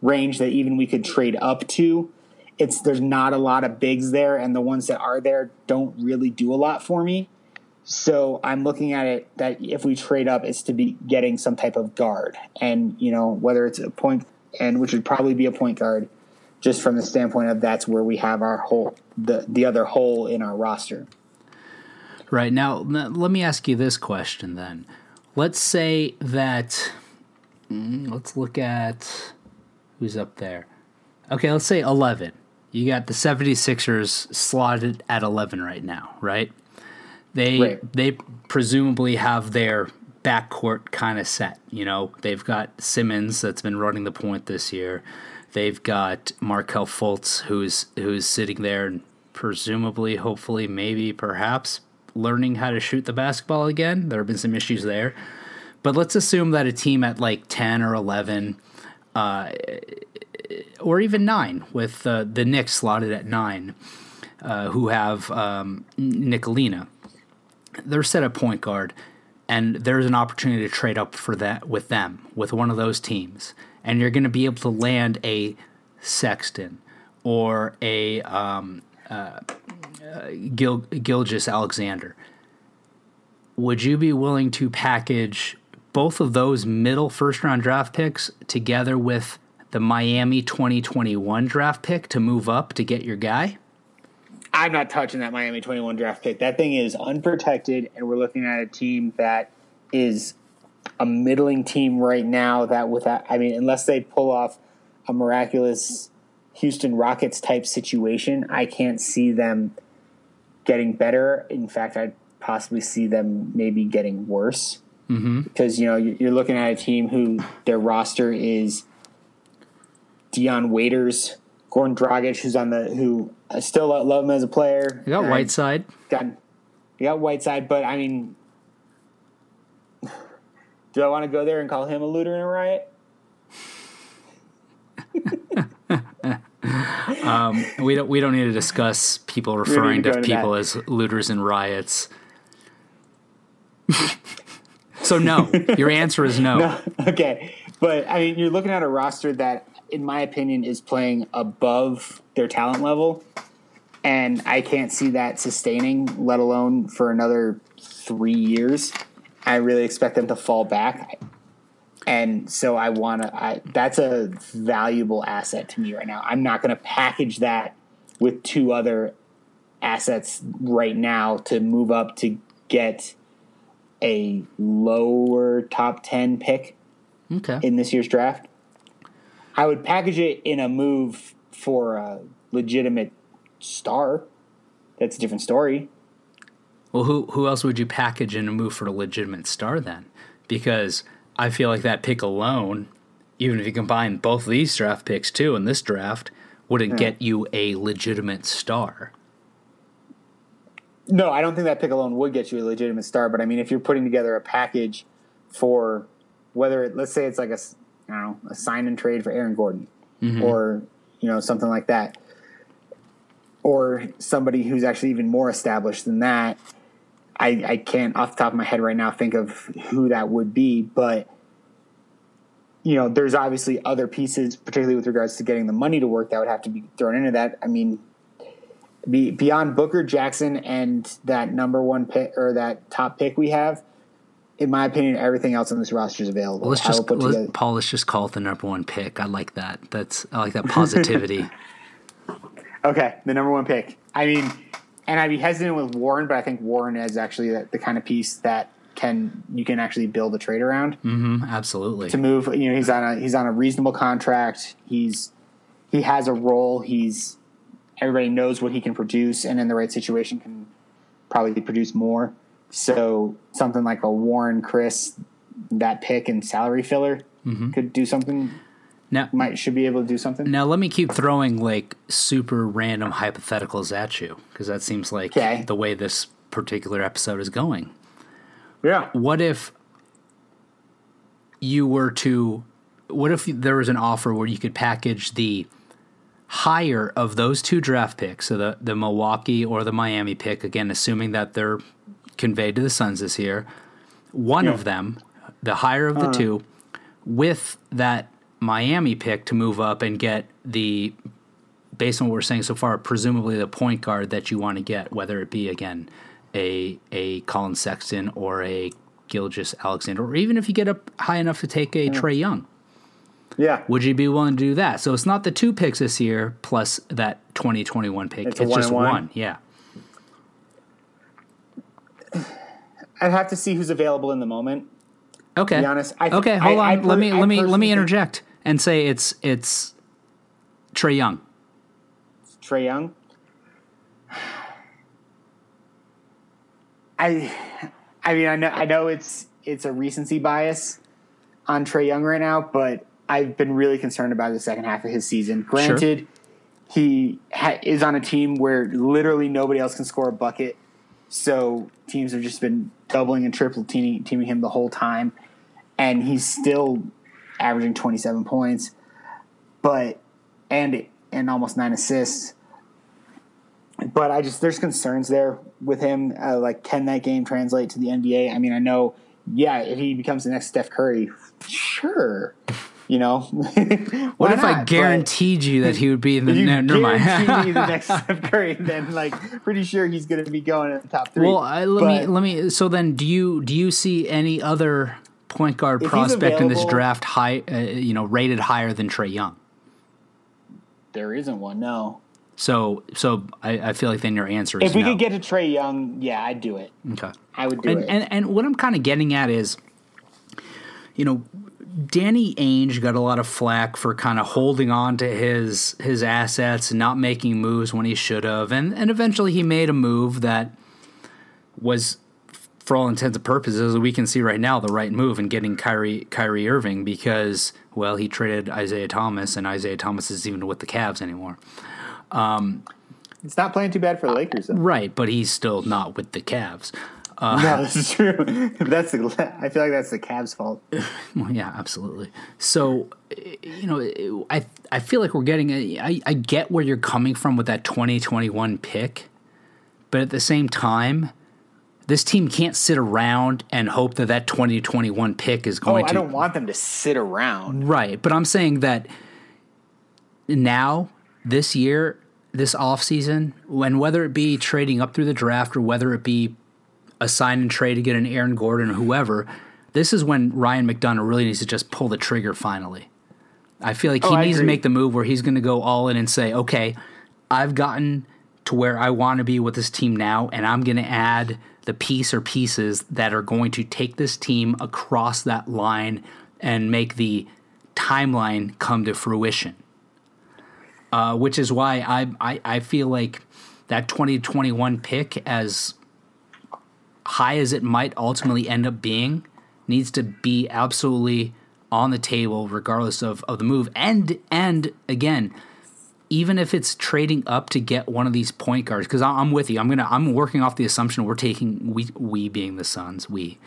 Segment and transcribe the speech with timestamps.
[0.01, 2.11] range that even we could trade up to,
[2.59, 5.95] it's there's not a lot of bigs there, and the ones that are there don't
[5.97, 7.29] really do a lot for me.
[7.89, 11.55] So I'm looking at it that if we trade up, it's to be getting some
[11.55, 14.27] type of guard, and you know whether it's a point,
[14.59, 16.09] and which would probably be a point guard,
[16.59, 20.27] just from the standpoint of that's where we have our whole the the other hole
[20.27, 21.07] in our roster.
[22.29, 24.85] Right now, let me ask you this question then.
[25.37, 26.91] Let's say that.
[27.71, 29.31] mm, Let's look at
[29.99, 30.67] who's up there.
[31.31, 32.33] Okay, let's say 11.
[32.73, 36.51] You got the 76ers slotted at 11 right now, right?
[37.33, 37.93] They Right.
[37.93, 38.11] they
[38.47, 39.89] presumably have their
[40.23, 41.59] backcourt kind of set.
[41.69, 45.03] You know, they've got Simmons that's been running the point this year.
[45.53, 49.01] They've got Markelle Fultz who's who's sitting there and
[49.33, 51.81] presumably, hopefully, maybe, perhaps
[52.15, 54.09] learning how to shoot the basketball again.
[54.09, 55.13] There have been some issues there.
[55.83, 58.59] But let's assume that a team at like 10 or 11
[59.13, 59.51] uh,
[60.79, 63.75] or even 9 with uh, the Knicks slotted at 9
[64.41, 66.87] uh, who have um, Ntilikina.
[67.85, 68.93] They're set at point guard
[69.49, 72.99] and there's an opportunity to trade up for that with them with one of those
[72.99, 75.55] teams and you're going to be able to land a
[76.01, 76.79] Sexton
[77.23, 79.39] or a um, uh,
[80.03, 82.15] uh, Gil, Gilgeous-Alexander.
[83.55, 85.57] Would you be willing to package
[85.93, 89.39] both of those middle first round draft picks together with
[89.71, 93.57] the Miami 2021 draft pick to move up to get your guy?
[94.57, 96.39] I'm not touching that Miami 21 draft pick.
[96.39, 99.51] That thing is unprotected, and we're looking at a team that
[99.93, 100.33] is
[100.99, 102.65] a middling team right now.
[102.65, 104.57] That without, I mean, unless they pull off
[105.07, 106.09] a miraculous
[106.55, 109.75] Houston Rockets type situation, I can't see them
[110.65, 111.45] getting better.
[111.51, 115.41] In fact, I'd possibly see them maybe getting worse Mm-hmm.
[115.43, 118.83] because you know you- you're looking at a team who their roster is
[120.31, 121.37] Dion Waiters,
[121.77, 125.03] Goran Dragic, who's on the who I still love him as a player.
[125.05, 125.85] You got Whiteside.
[126.09, 128.35] got you got Whiteside, but I mean,
[130.93, 132.93] do I want to go there and call him a looter and a riot?
[137.23, 138.09] Um, we don't.
[138.09, 140.59] We don't need to discuss people referring to to people that.
[140.59, 142.09] as looters and riots.
[145.01, 146.79] so no, your answer is no.
[147.07, 151.27] okay, but I mean, you're looking at a roster that, in my opinion, is playing
[151.33, 153.23] above their talent level,
[154.03, 158.93] and I can't see that sustaining, let alone for another three years.
[159.45, 161.19] I really expect them to fall back,
[162.05, 163.61] and so I want to.
[163.65, 166.21] That's a valuable asset to me right now.
[166.25, 167.75] I'm not going to package that
[168.19, 169.13] with two other
[169.81, 173.13] assets right now to move up to get
[174.01, 176.75] a lower top 10 pick
[177.31, 177.59] Okay.
[177.61, 178.47] in this year's draft.
[179.57, 182.19] I would package it in a move for a
[182.51, 183.11] legitimate
[183.59, 184.23] star.
[184.99, 185.89] That's a different story.
[186.91, 190.05] Well, who who else would you package in a move for a legitimate star then?
[190.47, 191.03] Because
[191.37, 192.87] I feel like that pick alone,
[193.39, 196.31] even if you combine both these draft picks too in this draft,
[196.69, 196.97] wouldn't hmm.
[196.97, 199.11] get you a legitimate star.
[201.09, 203.29] No, I don't think that pick alone would get you a legitimate star.
[203.29, 205.05] But I mean, if you're putting together a package
[205.49, 206.05] for
[206.53, 207.59] whether it, let's say it's like a
[208.09, 209.87] I don't know a sign and trade for Aaron Gordon
[210.21, 210.43] mm-hmm.
[210.43, 210.83] or
[211.19, 212.17] you know something like that,
[213.63, 216.57] or somebody who's actually even more established than that.
[217.39, 219.51] I, I can't off the top of my head right now think of
[219.89, 221.29] who that would be, but
[222.87, 226.29] you know, there's obviously other pieces, particularly with regards to getting the money to work,
[226.29, 227.59] that would have to be thrown into that.
[227.61, 227.99] I mean,
[229.09, 233.83] be, beyond Booker Jackson and that number one pick or that top pick we have,
[234.57, 236.61] in my opinion, everything else on this roster is available.
[236.61, 237.73] Well, let's just put let, together- Paul.
[237.73, 239.19] Let's just call it the number one pick.
[239.19, 239.79] I like that.
[239.91, 241.47] That's I like that positivity.
[242.83, 243.97] Okay, the number one pick.
[244.15, 244.51] I mean,
[245.05, 247.97] and I'd be hesitant with Warren, but I think Warren is actually the, the kind
[247.97, 252.09] of piece that can you can actually build a trade around hmm absolutely.
[252.09, 252.47] to move.
[252.47, 254.75] You know, he's on a he's on a reasonable contract.
[254.87, 255.31] He's
[255.91, 256.79] he has a role.
[256.79, 257.37] He's
[258.01, 260.67] everybody knows what he can produce, and in the right situation can
[261.29, 262.33] probably produce more.
[262.69, 265.17] So something like a Warren Chriss,
[265.71, 267.71] that pick and salary filler mm-hmm.
[267.71, 268.51] could do something.
[269.09, 270.51] Now, Might should be able to do something.
[270.51, 275.31] now let me keep throwing like super random hypotheticals at you because that seems like
[275.31, 275.63] Okay.
[275.65, 277.89] the way this particular episode is going.
[278.83, 279.09] Yeah.
[279.13, 279.71] What if
[281.61, 282.63] you were to?
[283.09, 285.65] What if there was an offer where you could package the
[286.47, 290.91] higher of those two draft picks, so the the Milwaukee or the Miami pick, again,
[290.91, 291.79] assuming that they're
[292.37, 293.65] conveyed to the Suns this year,
[294.31, 294.71] one Yeah.
[294.73, 295.19] Of them,
[295.63, 296.33] the higher of the uh.
[296.33, 296.63] two,
[297.25, 301.13] with that Miami pick to move up and get the
[301.97, 304.83] based on what we're saying so far, presumably the point guard that you want to
[304.83, 306.09] get, whether it be again
[306.55, 308.91] a a Collin Sexton or a
[309.29, 312.65] Gilgis Alexander, or even if you get up high enough to take a Trae Young,
[313.57, 313.81] Yeah.
[313.87, 315.01] would you be willing to do that?
[315.01, 318.47] So it's not the two picks this year plus that 2021 pick.
[318.47, 319.29] It's It's, one just one.
[319.33, 319.57] Yeah.
[323.21, 324.85] I'd have to see who's available in the moment.
[325.57, 325.79] Okay.
[325.79, 327.01] be honest, I th- okay, hold I- I on.
[327.01, 329.95] per- let me I let me let me think- interject and say it's it's
[330.93, 331.41] Trae Young.
[332.61, 333.13] Trae Young.
[337.19, 337.51] I,
[338.23, 340.99] I mean, I know, I know it's it's a recency bias
[341.67, 345.11] on Trae Young right now, but I've been really concerned about the second half of
[345.11, 345.63] his season.
[345.63, 346.27] Granted,
[346.91, 350.77] he ha- is on a team where literally nobody else can score a bucket,
[351.27, 355.33] so teams have just been doubling and triple teaming, teaming him the whole time,
[355.97, 357.03] and he's still
[357.59, 358.91] averaging twenty seven points,
[359.81, 360.19] but
[360.69, 362.53] and and almost nine assists
[364.13, 366.33] but I just there's concerns there with him.
[366.39, 368.53] Uh, like, can that game translate to the NBA?
[368.53, 369.15] I mean, I know,
[369.53, 371.29] yeah, if he becomes the next Steph Curry,
[371.67, 372.53] sure,
[373.07, 373.39] you know.
[374.37, 376.53] What if I guaranteed you that he would be in the?
[376.53, 377.23] you No, never mind.
[377.23, 381.07] the next Steph Curry, then like pretty sure he's going to be going in the
[381.07, 381.47] top three.
[381.47, 382.69] well, I, let me let me.
[382.69, 385.15] So then, do you do you see any other
[385.47, 387.63] point guard prospect in this draft high?
[387.71, 389.55] Uh, you know, rated higher than Trae Young.
[391.13, 391.79] there isn't one.
[391.79, 392.21] No.
[392.55, 395.09] So so I, I feel like then your answer is If we no.
[395.11, 396.91] could get to Trae Young, yeah, I'd do it.
[397.13, 397.31] okay.
[397.55, 398.09] I would do and, it.
[398.09, 399.77] and and what I'm kind of getting at is,
[401.15, 401.41] you know,
[402.05, 406.21] Danny Ainge got a lot of flack for kind of holding on to his his
[406.21, 409.93] assets and not making moves when he should have, and and eventually he made a
[409.93, 410.71] move that
[411.81, 412.17] was,
[412.79, 415.47] for all intents and purposes, as we can see right now, the right move in
[415.47, 420.67] getting Kyrie Kyrie Irving because well he traded Isaiah Thomas and Isaiah Thomas isn't even
[420.67, 421.57] with the Cavs anymore.
[422.31, 422.83] Um,
[423.43, 424.75] it's not playing too bad for the Lakers, though.
[424.75, 426.91] Right, but he's still not with the Cavs.
[427.39, 428.33] Uh, no, this is true.
[428.79, 429.55] that's the.
[429.61, 430.81] I feel like that's the Cavs' fault.
[431.35, 432.31] Well, yeah, absolutely.
[432.57, 433.09] So,
[433.61, 435.69] you know, I I feel like we're getting.
[435.69, 439.29] A, I, I get where you're coming from with that 2021 pick,
[440.09, 441.29] but at the same time,
[442.07, 445.91] this team can't sit around and hope that that 2021 pick is going.
[445.91, 446.13] Oh, going I to.
[446.15, 447.87] don't want them to sit around.
[447.87, 449.05] Right, but I'm saying that
[450.47, 451.09] now,
[451.45, 452.17] this year,
[452.51, 456.55] this offseason, when whether it be trading up through the draft or whether it be
[457.19, 459.47] a sign and trade to get an Aaron Gordon or whoever,
[459.93, 463.09] this is when Ryan McDonough really needs to just pull the trigger finally.
[463.81, 465.81] I feel like he Oh, needs to make the move where he's going to go
[465.81, 466.95] all in and say, okay,
[467.49, 468.25] I've gotten
[468.65, 471.57] to where I want to be with this team now, and I'm going to add
[471.85, 476.23] the piece or pieces that are going to take this team across that line
[476.59, 477.47] and make the
[477.95, 479.75] timeline come to fruition.
[481.13, 483.41] Uh, which is why I, I I feel like
[483.87, 485.93] that 2021 pick, as
[487.27, 489.45] high as it might ultimately end up being,
[489.87, 491.53] needs to be absolutely
[491.91, 493.89] on the table regardless of, of the move.
[493.95, 495.53] And and again,
[496.29, 499.69] even if it's trading up to get one of these point guards, because I'm with
[499.69, 499.79] you.
[499.79, 503.57] I'm gonna I'm working off the assumption we're taking we we being the Suns, we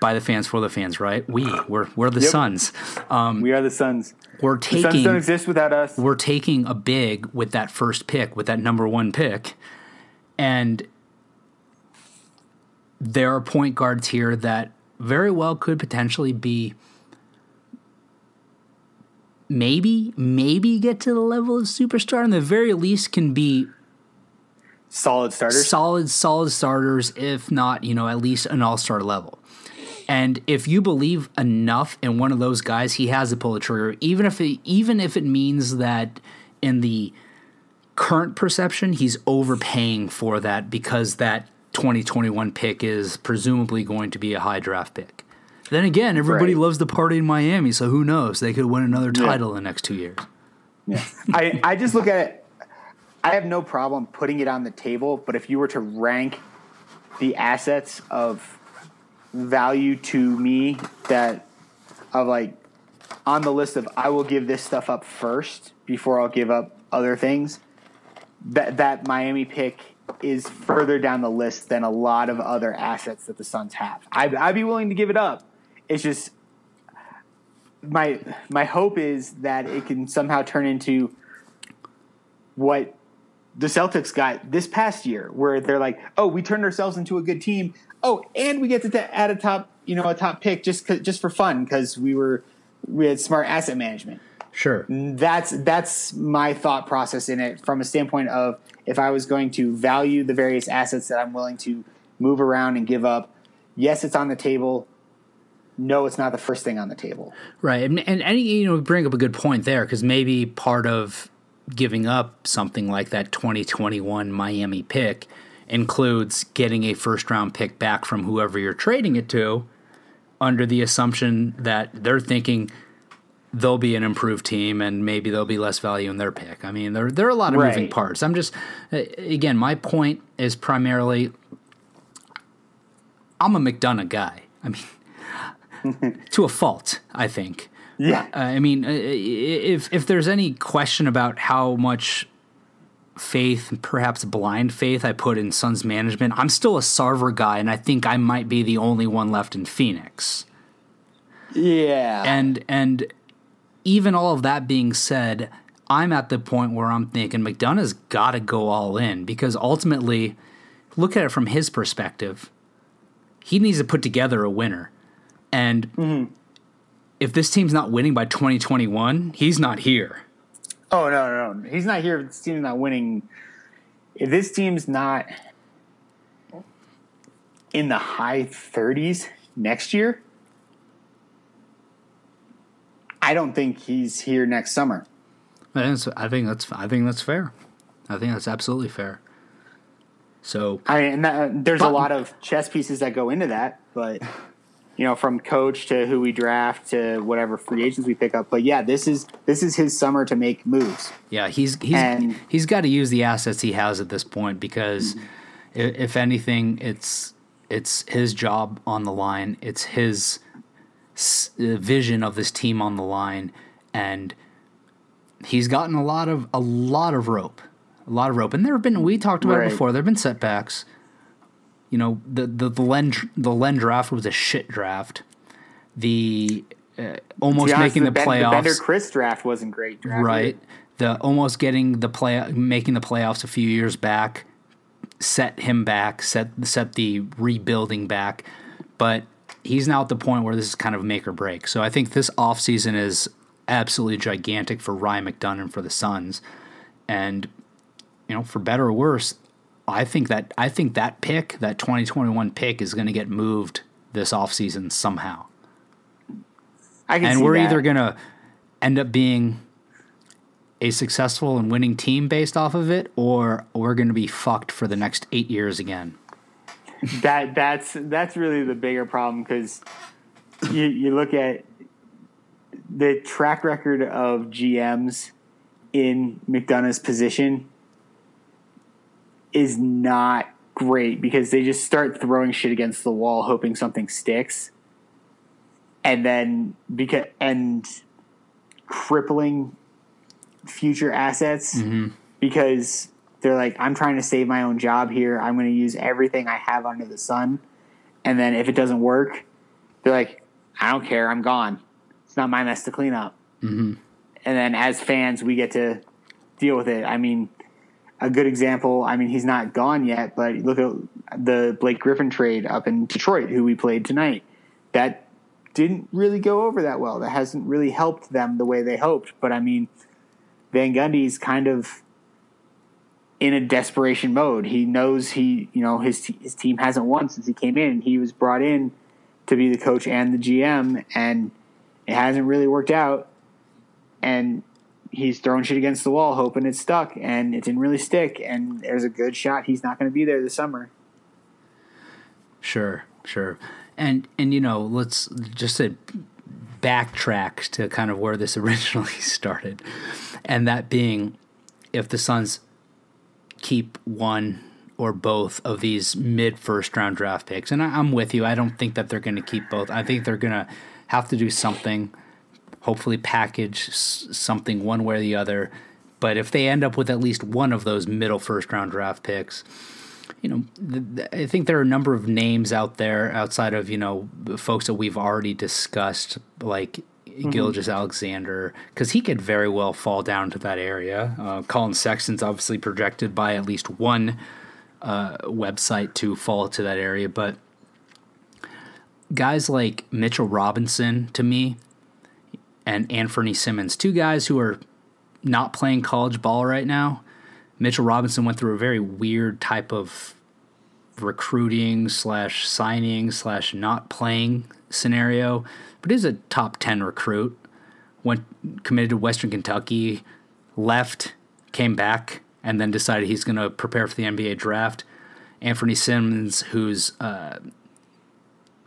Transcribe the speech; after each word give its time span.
by 0.00 0.12
the 0.12 0.20
fans 0.20 0.46
for 0.46 0.60
the 0.60 0.68
fans, 0.68 0.98
right? 1.00 1.28
We 1.28 1.44
we're 1.68 1.88
we're 1.96 2.10
the 2.10 2.20
Yep. 2.20 2.30
Suns. 2.30 2.72
Um, 3.10 3.40
we 3.40 3.52
are 3.52 3.60
the 3.62 3.70
Suns. 3.70 4.14
We're 4.40 4.58
The 4.58 4.82
Suns 4.82 5.04
don't 5.04 5.16
exist 5.16 5.46
without 5.48 5.72
us. 5.72 5.96
we're 5.96 6.14
taking 6.14 6.66
a 6.66 6.74
big 6.74 7.26
with 7.32 7.52
that 7.52 7.70
first 7.70 8.06
pick, 8.06 8.36
with 8.36 8.46
that 8.46 8.58
number 8.58 8.86
one 8.88 9.12
pick. 9.12 9.54
And 10.36 10.86
there 13.00 13.34
are 13.34 13.40
point 13.40 13.74
guards 13.74 14.08
here 14.08 14.34
that 14.36 14.72
very 14.98 15.30
well 15.30 15.54
could 15.54 15.78
potentially 15.78 16.32
be 16.32 16.74
maybe, 19.48 20.12
maybe 20.16 20.78
get 20.78 21.00
to 21.00 21.14
the 21.14 21.20
level 21.20 21.58
of 21.58 21.64
superstar, 21.64 22.24
and 22.24 22.32
the 22.32 22.40
very 22.40 22.74
least 22.74 23.12
can 23.12 23.32
be 23.32 23.68
Solid 24.90 25.32
starters. 25.32 25.68
solid, 25.68 26.10
solid 26.10 26.50
starters, 26.50 27.12
if 27.16 27.50
not, 27.50 27.84
you 27.84 27.94
know, 27.94 28.08
at 28.08 28.18
least 28.18 28.46
an 28.46 28.62
all 28.62 28.76
star 28.76 29.00
level. 29.00 29.38
And 30.08 30.40
if 30.46 30.66
you 30.66 30.80
believe 30.80 31.28
enough 31.36 31.98
in 32.00 32.18
one 32.18 32.32
of 32.32 32.38
those 32.38 32.62
guys, 32.62 32.94
he 32.94 33.08
has 33.08 33.28
to 33.30 33.36
pull 33.36 33.52
the 33.52 33.60
trigger, 33.60 33.96
even 34.00 34.24
if 34.24 34.40
it, 34.40 34.58
even 34.64 35.00
if 35.00 35.16
it 35.16 35.24
means 35.24 35.76
that 35.76 36.20
in 36.62 36.80
the 36.80 37.12
current 37.94 38.34
perception, 38.34 38.94
he's 38.94 39.18
overpaying 39.26 40.08
for 40.08 40.40
that 40.40 40.70
because 40.70 41.16
that 41.16 41.48
2021 41.78 42.52
pick 42.52 42.82
is 42.82 43.16
presumably 43.18 43.84
going 43.84 44.10
to 44.10 44.18
be 44.18 44.34
a 44.34 44.40
high 44.40 44.58
draft 44.60 44.94
pick. 44.94 45.24
Then 45.70 45.84
again, 45.84 46.16
everybody 46.16 46.54
Right. 46.54 46.60
loves 46.60 46.78
the 46.78 46.86
party 46.86 47.18
in 47.18 47.24
Miami, 47.26 47.72
so 47.72 47.88
who 47.88 48.02
knows? 48.04 48.40
They 48.40 48.52
could 48.52 48.64
win 48.66 48.82
another 48.82 49.12
Yeah. 49.14 49.24
title 49.26 49.50
in 49.50 49.56
the 49.56 49.60
next 49.68 49.82
two 49.82 49.94
years. 49.94 50.16
Yeah. 50.86 51.02
I, 51.32 51.60
I 51.62 51.76
just 51.76 51.94
look 51.94 52.06
at 52.06 52.16
it. 52.26 52.44
I 53.22 53.34
have 53.34 53.44
no 53.44 53.62
problem 53.62 54.06
putting 54.06 54.40
it 54.40 54.48
on 54.48 54.64
the 54.64 54.70
table, 54.70 55.16
but 55.18 55.36
if 55.36 55.50
you 55.50 55.58
were 55.58 55.68
to 55.68 55.80
rank 55.80 56.40
the 57.20 57.36
assets 57.36 58.00
of 58.10 58.58
value 59.34 59.94
to 59.96 60.18
me 60.38 60.78
that 61.08 61.46
of 62.14 62.26
like 62.26 62.54
on 63.26 63.42
the 63.42 63.52
list 63.52 63.76
of 63.76 63.86
I 63.96 64.08
will 64.08 64.24
give 64.24 64.46
this 64.46 64.62
stuff 64.62 64.88
up 64.88 65.04
first 65.04 65.72
before 65.84 66.20
I'll 66.20 66.28
give 66.28 66.50
up 66.50 66.76
other 66.90 67.16
things, 67.16 67.60
that 68.46 68.78
that 68.78 69.06
Miami 69.06 69.44
pick 69.44 69.87
is 70.22 70.48
further 70.48 70.98
down 70.98 71.20
the 71.20 71.30
list 71.30 71.68
than 71.68 71.84
a 71.84 71.90
lot 71.90 72.30
of 72.30 72.40
other 72.40 72.74
assets 72.74 73.26
that 73.26 73.38
the 73.38 73.44
Suns 73.44 73.74
have. 73.74 74.06
I'd, 74.10 74.34
I'd 74.34 74.54
be 74.54 74.64
willing 74.64 74.88
to 74.88 74.94
give 74.94 75.10
it 75.10 75.16
up. 75.16 75.42
It's 75.88 76.02
just 76.02 76.30
my 77.82 78.20
my 78.48 78.64
hope 78.64 78.98
is 78.98 79.32
that 79.34 79.66
it 79.66 79.86
can 79.86 80.06
somehow 80.08 80.42
turn 80.42 80.66
into 80.66 81.14
what 82.56 82.94
the 83.56 83.68
Celtics 83.68 84.14
got 84.14 84.50
this 84.50 84.66
past 84.66 85.06
year, 85.06 85.30
where 85.32 85.60
they're 85.60 85.78
like, 85.78 85.98
"Oh, 86.16 86.26
we 86.26 86.42
turned 86.42 86.64
ourselves 86.64 86.96
into 86.96 87.18
a 87.18 87.22
good 87.22 87.40
team. 87.40 87.74
Oh, 88.02 88.22
and 88.34 88.60
we 88.60 88.68
get 88.68 88.82
to 88.82 88.90
t- 88.90 88.98
add 88.98 89.30
a 89.30 89.36
top, 89.36 89.70
you 89.84 89.94
know, 89.94 90.08
a 90.08 90.14
top 90.14 90.40
pick 90.40 90.62
just 90.62 90.86
just 91.02 91.20
for 91.20 91.30
fun 91.30 91.64
because 91.64 91.96
we 91.96 92.14
were 92.14 92.44
we 92.86 93.06
had 93.06 93.20
smart 93.20 93.46
asset 93.46 93.76
management." 93.76 94.20
Sure. 94.52 94.86
That's 94.88 95.50
that's 95.50 96.12
my 96.14 96.54
thought 96.54 96.86
process 96.86 97.28
in 97.28 97.40
it 97.40 97.64
from 97.64 97.80
a 97.80 97.84
standpoint 97.84 98.28
of 98.28 98.58
if 98.88 98.98
I 98.98 99.10
was 99.10 99.26
going 99.26 99.50
to 99.52 99.76
value 99.76 100.24
the 100.24 100.32
various 100.32 100.66
assets 100.66 101.08
that 101.08 101.18
I'm 101.18 101.34
willing 101.34 101.58
to 101.58 101.84
move 102.18 102.40
around 102.40 102.78
and 102.78 102.86
give 102.86 103.04
up. 103.04 103.30
Yes, 103.76 104.02
it's 104.02 104.16
on 104.16 104.28
the 104.28 104.34
table. 104.34 104.88
No, 105.76 106.06
it's 106.06 106.16
not 106.16 106.32
the 106.32 106.38
first 106.38 106.64
thing 106.64 106.78
on 106.78 106.88
the 106.88 106.94
table. 106.94 107.34
Right, 107.60 107.82
and 107.82 108.00
and, 108.08 108.40
you 108.40 108.64
know 108.64 108.80
bring 108.80 109.06
up 109.06 109.12
a 109.12 109.18
good 109.18 109.34
point 109.34 109.66
there 109.66 109.84
because 109.84 110.02
maybe 110.02 110.46
part 110.46 110.86
of 110.86 111.30
giving 111.76 112.06
up 112.06 112.46
something 112.46 112.90
like 112.90 113.10
that 113.10 113.30
2021 113.30 114.32
Miami 114.32 114.82
pick 114.82 115.26
includes 115.68 116.44
getting 116.54 116.84
a 116.84 116.94
first 116.94 117.30
round 117.30 117.52
pick 117.52 117.78
back 117.78 118.06
from 118.06 118.24
whoever 118.24 118.58
you're 118.58 118.72
trading 118.72 119.16
it 119.16 119.28
to, 119.28 119.66
under 120.40 120.64
the 120.64 120.80
assumption 120.80 121.54
that 121.58 121.90
they're 121.92 122.18
thinking 122.18 122.70
they'll 123.52 123.78
be 123.78 123.96
an 123.96 124.02
improved 124.02 124.44
team 124.44 124.82
and 124.82 125.04
maybe 125.04 125.30
there'll 125.30 125.46
be 125.46 125.58
less 125.58 125.78
value 125.78 126.10
in 126.10 126.18
their 126.18 126.32
pick. 126.32 126.64
I 126.64 126.72
mean, 126.72 126.92
there 126.92 127.10
there 127.10 127.26
are 127.26 127.30
a 127.30 127.34
lot 127.34 127.54
of 127.54 127.60
moving 127.60 127.88
parts. 127.88 128.22
I'm 128.22 128.34
just 128.34 128.54
again, 128.92 129.56
my 129.56 129.74
point 129.74 130.22
is 130.36 130.56
primarily 130.56 131.32
I'm 133.40 133.56
a 133.56 133.60
McDonough 133.60 134.08
guy. 134.08 134.42
I 134.64 134.68
mean, 134.70 136.22
to 136.30 136.44
a 136.44 136.48
fault, 136.48 137.00
I 137.14 137.28
think. 137.28 137.68
Yeah. 137.98 138.26
Uh, 138.34 138.38
I 138.38 138.58
mean, 138.58 138.84
uh, 138.84 138.90
if 138.90 139.92
if 139.92 140.06
there's 140.06 140.28
any 140.28 140.52
question 140.52 141.06
about 141.06 141.38
how 141.38 141.74
much 141.76 142.28
faith, 143.16 143.76
perhaps 143.82 144.24
blind 144.24 144.72
faith, 144.72 145.04
I 145.04 145.12
put 145.12 145.38
in 145.38 145.50
Suns 145.50 145.84
management, 145.84 146.34
I'm 146.36 146.48
still 146.48 146.76
a 146.76 146.80
Sarver 146.80 147.34
guy, 147.34 147.58
and 147.58 147.68
I 147.68 147.76
think 147.76 148.06
I 148.06 148.16
might 148.16 148.48
be 148.48 148.62
the 148.62 148.78
only 148.78 149.06
one 149.06 149.30
left 149.30 149.54
in 149.54 149.64
Phoenix. 149.64 150.44
Yeah. 151.54 152.22
And 152.24 152.64
and 152.68 153.12
even 153.88 154.14
all 154.14 154.34
of 154.34 154.42
that 154.42 154.68
being 154.68 154.92
said, 154.92 155.48
I'm 155.88 156.12
at 156.12 156.28
the 156.28 156.38
point 156.38 156.72
where 156.72 156.92
I'm 156.92 157.08
thinking 157.08 157.42
McDonough's 157.42 157.94
got 157.94 158.32
to 158.32 158.40
go 158.40 158.68
all 158.68 158.98
in 158.98 159.24
because 159.24 159.56
ultimately, 159.56 160.36
look 160.96 161.16
at 161.16 161.24
it 161.24 161.30
from 161.30 161.46
his 161.46 161.70
perspective. 161.70 162.50
He 163.42 163.58
needs 163.58 163.78
to 163.78 163.84
put 163.84 164.02
together 164.02 164.44
a 164.44 164.50
winner, 164.50 164.90
and 165.50 165.90
mm-hmm. 165.94 166.34
if 167.18 167.32
this 167.32 167.50
team's 167.50 167.72
not 167.72 167.90
winning 167.90 168.12
by 168.12 168.26
2021, 168.26 169.32
he's 169.34 169.58
not 169.58 169.80
here. 169.80 170.24
Oh 170.92 171.08
no, 171.08 171.28
no, 171.30 171.52
no! 171.54 171.70
He's 171.70 171.86
not 171.86 172.02
here. 172.02 172.20
If 172.20 172.26
this 172.26 172.40
team's 172.40 172.60
not 172.60 172.78
winning, 172.78 173.26
if 174.14 174.28
this 174.28 174.52
team's 174.52 174.86
not 174.86 175.26
in 177.72 177.88
the 177.88 177.98
high 177.98 178.44
thirties 178.44 179.28
next 179.56 179.94
year, 179.94 180.20
I 183.28 183.34
don't 183.34 183.52
think 183.52 183.78
he's 183.80 184.20
here 184.20 184.46
next 184.46 184.72
summer. 184.72 185.04
I 185.74 185.82
think 185.82 185.98
that's, 185.98 186.08
I 186.16 186.28
think 186.28 186.46
that's 186.46 186.72
I 186.72 186.88
think 186.88 187.04
that's 187.04 187.20
fair. 187.20 187.52
I 188.08 188.16
think 188.16 188.32
that's 188.32 188.48
absolutely 188.48 188.88
fair. 188.88 189.20
So 190.40 190.80
I 190.86 191.02
mean, 191.02 191.12
and 191.12 191.24
that, 191.26 191.64
there's 191.66 191.80
But- 191.80 191.90
a 191.90 191.92
lot 191.92 192.10
of 192.10 192.32
chess 192.40 192.70
pieces 192.70 193.00
that 193.00 193.12
go 193.12 193.28
into 193.28 193.48
that, 193.48 193.80
but 193.92 194.22
you 194.96 195.04
know, 195.04 195.14
from 195.14 195.40
coach 195.40 195.88
to 195.88 196.06
who 196.06 196.20
we 196.20 196.32
draft 196.32 196.88
to 196.88 197.20
whatever 197.20 197.58
free 197.58 197.84
agents 197.84 198.06
we 198.06 198.14
pick 198.14 198.34
up. 198.34 198.48
But 198.48 198.62
yeah, 198.62 198.80
this 198.80 199.06
is 199.06 199.26
this 199.44 199.62
is 199.62 199.76
his 199.76 199.96
summer 199.96 200.24
to 200.24 200.34
make 200.34 200.64
moves. 200.64 201.12
Yeah, 201.28 201.48
he's 201.48 201.76
he's 201.82 201.96
And- 201.96 202.34
he's 202.48 202.64
got 202.64 202.80
to 202.80 202.88
use 202.88 203.10
the 203.10 203.24
assets 203.24 203.60
he 203.60 203.72
has 203.72 204.00
at 204.00 204.08
this 204.08 204.24
point 204.24 204.58
because 204.58 205.14
mm-hmm. 205.14 205.24
i 205.76 205.80
if 205.80 206.16
anything, 206.16 206.78
it's 206.80 207.34
it's 207.68 208.06
his 208.08 208.32
job 208.32 208.80
on 208.86 209.02
the 209.02 209.12
line. 209.12 209.58
It's 209.60 209.82
his 209.84 210.38
vision 211.58 212.22
of 212.22 212.34
this 212.34 212.50
team 212.50 212.80
on 212.80 212.96
the 212.96 213.02
line, 213.02 213.52
and 213.92 214.34
he's 215.44 215.68
gotten 215.68 215.94
a 215.94 216.04
lot 216.04 216.28
of 216.28 216.48
a 216.52 216.60
lot 216.60 217.14
of 217.14 217.28
rope, 217.28 217.60
a 218.06 218.10
lot 218.10 218.30
of 218.30 218.36
rope. 218.36 218.54
And 218.54 218.64
there 218.64 218.72
have 218.72 218.82
been 218.82 219.02
we 219.02 219.18
talked 219.18 219.44
about 219.44 219.60
it 219.60 219.70
before. 219.70 219.92
There 219.92 220.00
have 220.00 220.06
been 220.06 220.16
setbacks. 220.16 220.84
You 221.90 221.98
know, 221.98 222.20
the 222.26 222.46
the 222.46 222.68
the 222.68 222.82
Len 222.82 223.12
the 223.36 223.52
Len 223.52 223.76
draft 223.76 224.12
was 224.12 224.26
a 224.26 224.30
shit 224.30 224.68
draft. 224.68 225.22
The 225.96 226.64
uh, 226.98 227.16
almost 227.40 227.72
honest, 227.72 227.94
making 227.94 228.04
the, 228.04 228.10
Ben- 228.10 228.26
playoffs. 228.26 228.50
The 228.50 228.50
Bender 228.50 228.74
Chriss 228.74 229.12
draft 229.12 229.44
wasn't 229.44 229.72
great. 229.72 230.00
Draft 230.00 230.24
Right. 230.24 230.58
The 230.98 231.16
almost 231.20 231.58
getting 231.58 232.00
the 232.00 232.08
play 232.08 232.50
making 232.52 232.94
the 232.94 233.00
playoffs 233.00 233.44
a 233.44 233.46
few 233.46 233.68
years 233.68 233.96
back 233.96 234.44
set 235.20 235.60
him 235.60 235.84
back, 235.84 236.22
set 236.22 236.50
set 236.62 236.94
the 236.94 237.20
rebuilding 237.36 238.06
back. 238.06 238.44
But 238.98 239.24
he's 239.64 239.88
now 239.88 240.02
at 240.02 240.08
the 240.08 240.16
point 240.16 240.44
where 240.44 240.56
this 240.56 240.68
is 240.68 240.74
kind 240.74 240.94
of 240.94 241.04
make 241.04 241.26
or 241.26 241.32
break. 241.32 241.66
So 241.68 241.82
I 241.82 241.90
think 241.90 242.10
this 242.10 242.30
offseason 242.38 242.94
is 242.94 243.28
absolutely 243.66 244.16
gigantic 244.16 244.80
for 244.80 244.94
Ryan 244.94 245.26
McDonough 245.26 245.60
and 245.60 245.72
for 245.72 245.82
the 245.82 245.90
Suns. 245.90 246.40
And 247.06 247.48
you 248.28 248.34
know, 248.34 248.42
for 248.42 248.58
better 248.58 248.86
or 248.86 248.92
worse, 248.92 249.34
I 249.86 250.04
think 250.04 250.28
that 250.28 250.52
I 250.58 250.68
think 250.68 250.94
that 250.94 251.20
pick, 251.20 251.58
that 251.60 251.78
2021 251.78 252.50
pick 252.52 252.82
is 252.82 252.94
going 252.94 253.06
to 253.06 253.12
get 253.12 253.28
moved 253.28 253.82
this 254.12 254.32
offseason 254.32 254.90
somehow 254.90 255.44
I 257.08 257.18
can 257.18 257.28
and 257.28 257.38
see 257.38 257.44
we're 257.44 257.54
that. 257.54 257.64
either 257.64 257.80
going 257.80 257.96
to 257.96 258.16
end 258.82 258.98
up 258.98 259.10
being 259.10 259.60
a 260.80 260.90
successful 260.90 261.58
and 261.58 261.70
winning 261.70 261.96
team 261.96 262.28
based 262.28 262.56
off 262.56 262.74
of 262.74 262.90
it, 262.90 263.10
or 263.16 263.64
we're 263.72 263.94
going 263.94 264.08
to 264.08 264.14
be 264.14 264.26
fucked 264.26 264.70
for 264.70 264.86
the 264.86 264.96
next 264.96 265.26
eight 265.32 265.50
years 265.50 265.80
again. 265.80 266.16
That 267.22 267.54
that's 267.54 267.92
that's 267.94 268.36
really 268.36 268.64
the 268.64 268.74
bigger 268.74 269.06
problem 269.06 269.42
because 269.42 269.80
you 270.72 270.84
you 270.84 271.14
look 271.14 271.32
at 271.34 271.64
the 272.90 273.20
track 273.20 273.64
record 273.64 274.02
of 274.02 274.46
GMs 274.46 275.30
in 275.92 276.40
McDonough's 276.48 276.98
position 276.98 277.68
is 279.52 279.78
not 279.78 280.48
great 280.74 281.20
because 281.20 281.50
they 281.50 281.64
just 281.64 281.84
start 281.84 282.20
throwing 282.20 282.52
shit 282.52 282.72
against 282.72 283.04
the 283.04 283.10
wall 283.10 283.42
hoping 283.42 283.74
something 283.74 284.08
sticks. 284.08 284.70
And 286.04 286.24
then 286.24 286.76
because 286.94 287.26
and 287.40 287.86
crippling 288.86 289.76
future 290.66 291.12
assets 291.12 291.76
mm-hmm. 291.76 292.08
because 292.40 293.08
they're 293.40 293.54
like, 293.54 293.76
I'm 293.78 293.94
trying 293.94 294.16
to 294.16 294.22
save 294.22 294.46
my 294.46 294.62
own 294.62 294.78
job 294.78 295.10
here. 295.10 295.38
I'm 295.38 295.54
going 295.54 295.66
to 295.66 295.72
use 295.72 295.96
everything 295.96 296.48
I 296.48 296.56
have 296.56 296.86
under 296.86 297.04
the 297.04 297.18
sun. 297.18 297.60
And 298.24 298.38
then 298.38 298.54
if 298.54 298.68
it 298.68 298.74
doesn't 298.74 299.00
work, 299.00 299.44
they're 300.02 300.12
like, 300.12 300.42
I 300.80 300.92
don't 300.92 301.06
care. 301.06 301.30
I'm 301.30 301.42
gone. 301.42 301.80
It's 302.26 302.36
not 302.36 302.50
my 302.50 302.64
mess 302.64 302.84
to 302.84 302.90
clean 302.90 303.14
up. 303.14 303.34
Mm-hmm. 303.62 303.94
And 304.44 304.56
then 304.56 304.74
as 304.74 305.00
fans, 305.00 305.42
we 305.42 305.54
get 305.54 305.72
to 305.72 306.00
deal 306.58 306.76
with 306.76 306.88
it. 306.88 307.04
I 307.04 307.16
mean, 307.16 307.48
a 308.20 308.30
good 308.30 308.46
example, 308.46 309.04
I 309.04 309.16
mean, 309.16 309.28
he's 309.28 309.44
not 309.44 309.72
gone 309.72 310.04
yet, 310.04 310.34
but 310.34 310.56
look 310.56 310.78
at 310.78 311.44
the 311.44 311.76
Blake 311.80 312.00
Griffin 312.00 312.30
trade 312.30 312.66
up 312.66 312.88
in 312.88 313.06
Detroit, 313.06 313.48
who 313.48 313.62
we 313.62 313.74
played 313.74 314.04
tonight. 314.04 314.42
That 314.92 315.28
didn't 315.74 316.08
really 316.12 316.40
go 316.40 316.62
over 316.62 316.82
that 316.82 316.98
well. 316.98 317.20
That 317.20 317.30
hasn't 317.30 317.66
really 317.66 317.90
helped 317.90 318.32
them 318.32 318.58
the 318.58 318.64
way 318.64 318.82
they 318.82 318.96
hoped. 318.96 319.32
But 319.40 319.52
I 319.52 319.60
mean, 319.60 319.86
Van 320.72 320.92
Gundy's 320.92 321.38
kind 321.38 321.68
of 321.68 322.02
in 323.40 323.54
a 323.54 323.60
desperation 323.60 324.34
mode. 324.34 324.66
He 324.66 324.84
knows 324.84 325.32
he, 325.32 325.68
you 325.72 325.82
know, 325.82 325.98
his 325.98 326.26
his 326.40 326.54
team 326.54 326.78
hasn't 326.78 327.06
won 327.06 327.28
since 327.28 327.46
he 327.46 327.52
came 327.52 327.78
in. 327.78 328.00
He 328.00 328.18
was 328.18 328.32
brought 328.32 328.62
in 328.62 328.92
to 329.46 329.56
be 329.56 329.70
the 329.70 329.78
coach 329.78 330.06
and 330.06 330.34
the 330.34 330.38
GM, 330.38 331.04
and 331.14 331.50
it 332.06 332.14
hasn't 332.14 332.46
really 332.46 332.66
worked 332.66 332.90
out. 332.90 333.28
And 334.20 334.62
he's 335.10 335.40
throwing 335.40 335.62
shit 335.62 335.76
against 335.76 336.04
the 336.04 336.10
wall, 336.10 336.34
hoping 336.34 336.66
it's 336.66 336.80
stuck, 336.80 337.16
and 337.16 337.54
it 337.54 337.64
didn't 337.64 337.80
really 337.80 337.98
stick. 337.98 338.42
And 338.44 338.80
there's 338.80 339.04
a 339.04 339.08
good 339.08 339.36
shot 339.36 339.64
he's 339.64 339.82
not 339.82 339.98
going 339.98 340.10
to 340.10 340.14
be 340.14 340.24
there 340.24 340.42
this 340.42 340.54
summer. 340.54 340.90
Sure, 342.60 343.04
sure, 343.24 343.58
and 343.96 344.26
and 344.36 344.52
you 344.52 344.60
know, 344.60 344.80
let's 344.80 345.28
just 345.54 345.76
say 345.76 345.94
backtrack 346.80 347.68
to 347.70 347.88
kind 347.88 348.10
of 348.10 348.18
where 348.18 348.36
this 348.36 348.56
originally 348.56 349.12
started, 349.12 349.80
and 350.44 350.66
that 350.66 350.88
being 350.88 351.38
if 351.92 352.08
the 352.08 352.18
Suns 352.18 352.60
keep 353.60 353.98
one 354.04 354.62
or 354.96 355.12
both 355.12 355.60
of 355.64 355.80
these 355.80 356.16
mid 356.16 356.58
first 356.58 356.96
round 356.96 357.16
draft 357.16 357.46
picks. 357.46 357.70
And 357.70 357.82
I, 357.82 357.98
am 357.98 358.12
with 358.12 358.34
you. 358.34 358.44
I 358.44 358.54
don't 358.54 358.76
think 358.78 358.94
that 358.94 359.08
they're 359.08 359.20
going 359.20 359.36
to 359.36 359.42
keep 359.42 359.70
both. 359.70 359.90
I 359.90 360.02
think 360.02 360.24
they're 360.24 360.36
going 360.36 360.52
to 360.52 360.66
have 361.06 361.28
to 361.28 361.36
do 361.36 361.48
something, 361.50 362.12
hopefully, 362.80 363.16
package 363.16 363.90
something 363.90 364.84
one 364.84 365.04
way 365.04 365.16
or 365.16 365.20
the 365.20 365.36
other. 365.36 365.70
But 366.20 366.36
if 366.36 366.50
they 366.50 366.68
end 366.68 366.82
up 366.82 366.96
with 366.96 367.08
at 367.10 367.20
least 367.20 367.44
one 367.44 367.72
of 367.72 367.84
those 367.84 368.08
middle 368.08 368.40
first 368.40 368.72
round 368.72 368.90
draft 368.90 369.22
picks, 369.22 369.62
you 370.42 370.50
know, 370.50 370.64
th- 371.14 371.28
I 371.32 371.46
think 371.46 371.66
there 371.66 371.78
are 371.78 371.82
a 371.82 371.86
number 371.86 372.12
of 372.12 372.28
names 372.28 372.72
out 372.72 372.96
there 372.96 373.32
outside 373.32 373.74
of, 373.74 373.88
you 373.88 373.98
know, 373.98 374.28
folks 374.56 374.86
that 374.86 374.94
we've 374.94 375.16
already 375.16 375.54
discussed, 375.54 376.38
like 376.60 377.00
mm-hmm. 377.38 377.50
Gilgeous-Alexander, 377.50 378.74
because 378.94 379.12
he 379.12 379.20
could 379.20 379.40
very 379.40 379.68
well 379.68 379.92
fall 379.92 380.22
down 380.22 380.50
to 380.50 380.58
that 380.60 380.78
area. 380.78 381.34
Uh, 381.38 381.62
Collin 381.62 381.94
Sexton's 381.94 382.42
obviously 382.42 382.78
projected 382.78 383.34
by 383.34 383.54
at 383.54 383.66
least 383.66 383.88
one 383.98 384.38
uh, 385.02 385.36
website 385.38 386.14
to 386.14 386.34
fall 386.36 386.68
to 386.68 386.82
that 386.82 386.98
area, 386.98 387.28
but 387.28 387.56
guys 389.34 389.68
like 389.68 390.04
Mitchell 390.12 390.46
Robinson 390.46 391.28
to 391.34 391.42
me 391.42 391.76
and 392.86 393.08
Anfernee 393.08 393.54
Simons, 393.54 393.96
two 393.96 394.12
guys 394.12 394.46
who 394.46 394.58
are 394.58 394.80
not 395.42 395.72
playing 395.72 396.02
college 396.02 396.40
ball 396.40 396.66
right 396.66 396.86
now. 396.86 397.22
Mitchell 397.78 398.04
Robinson 398.04 398.44
went 398.44 398.58
through 398.58 398.74
a 398.74 398.78
very 398.78 398.98
weird 398.98 399.60
type 399.60 399.92
of 399.92 400.34
recruiting 401.20 402.08
slash 402.08 402.66
signing 402.66 403.30
slash 403.30 403.74
not 403.74 404.08
playing 404.08 404.64
scenario, 404.90 405.64
but 406.02 406.10
he's 406.10 406.24
a 406.24 406.34
top 406.34 406.76
10 406.78 407.02
recruit. 407.02 407.58
Went 408.24 408.44
committed 408.84 409.10
to 409.10 409.16
Western 409.16 409.50
Kentucky, 409.50 410.22
left, 410.76 411.34
came 411.72 411.94
back, 411.94 412.42
and 412.62 412.80
then 412.80 412.90
decided 412.90 413.28
he's 413.28 413.44
going 413.44 413.56
to 413.56 413.70
prepare 413.70 414.06
for 414.06 414.14
the 414.14 414.24
NBA 414.24 414.58
draft. 414.58 415.04
Anthony 415.60 415.94
Simons, 415.94 416.62
who's 416.62 417.12
uh, 417.20 417.58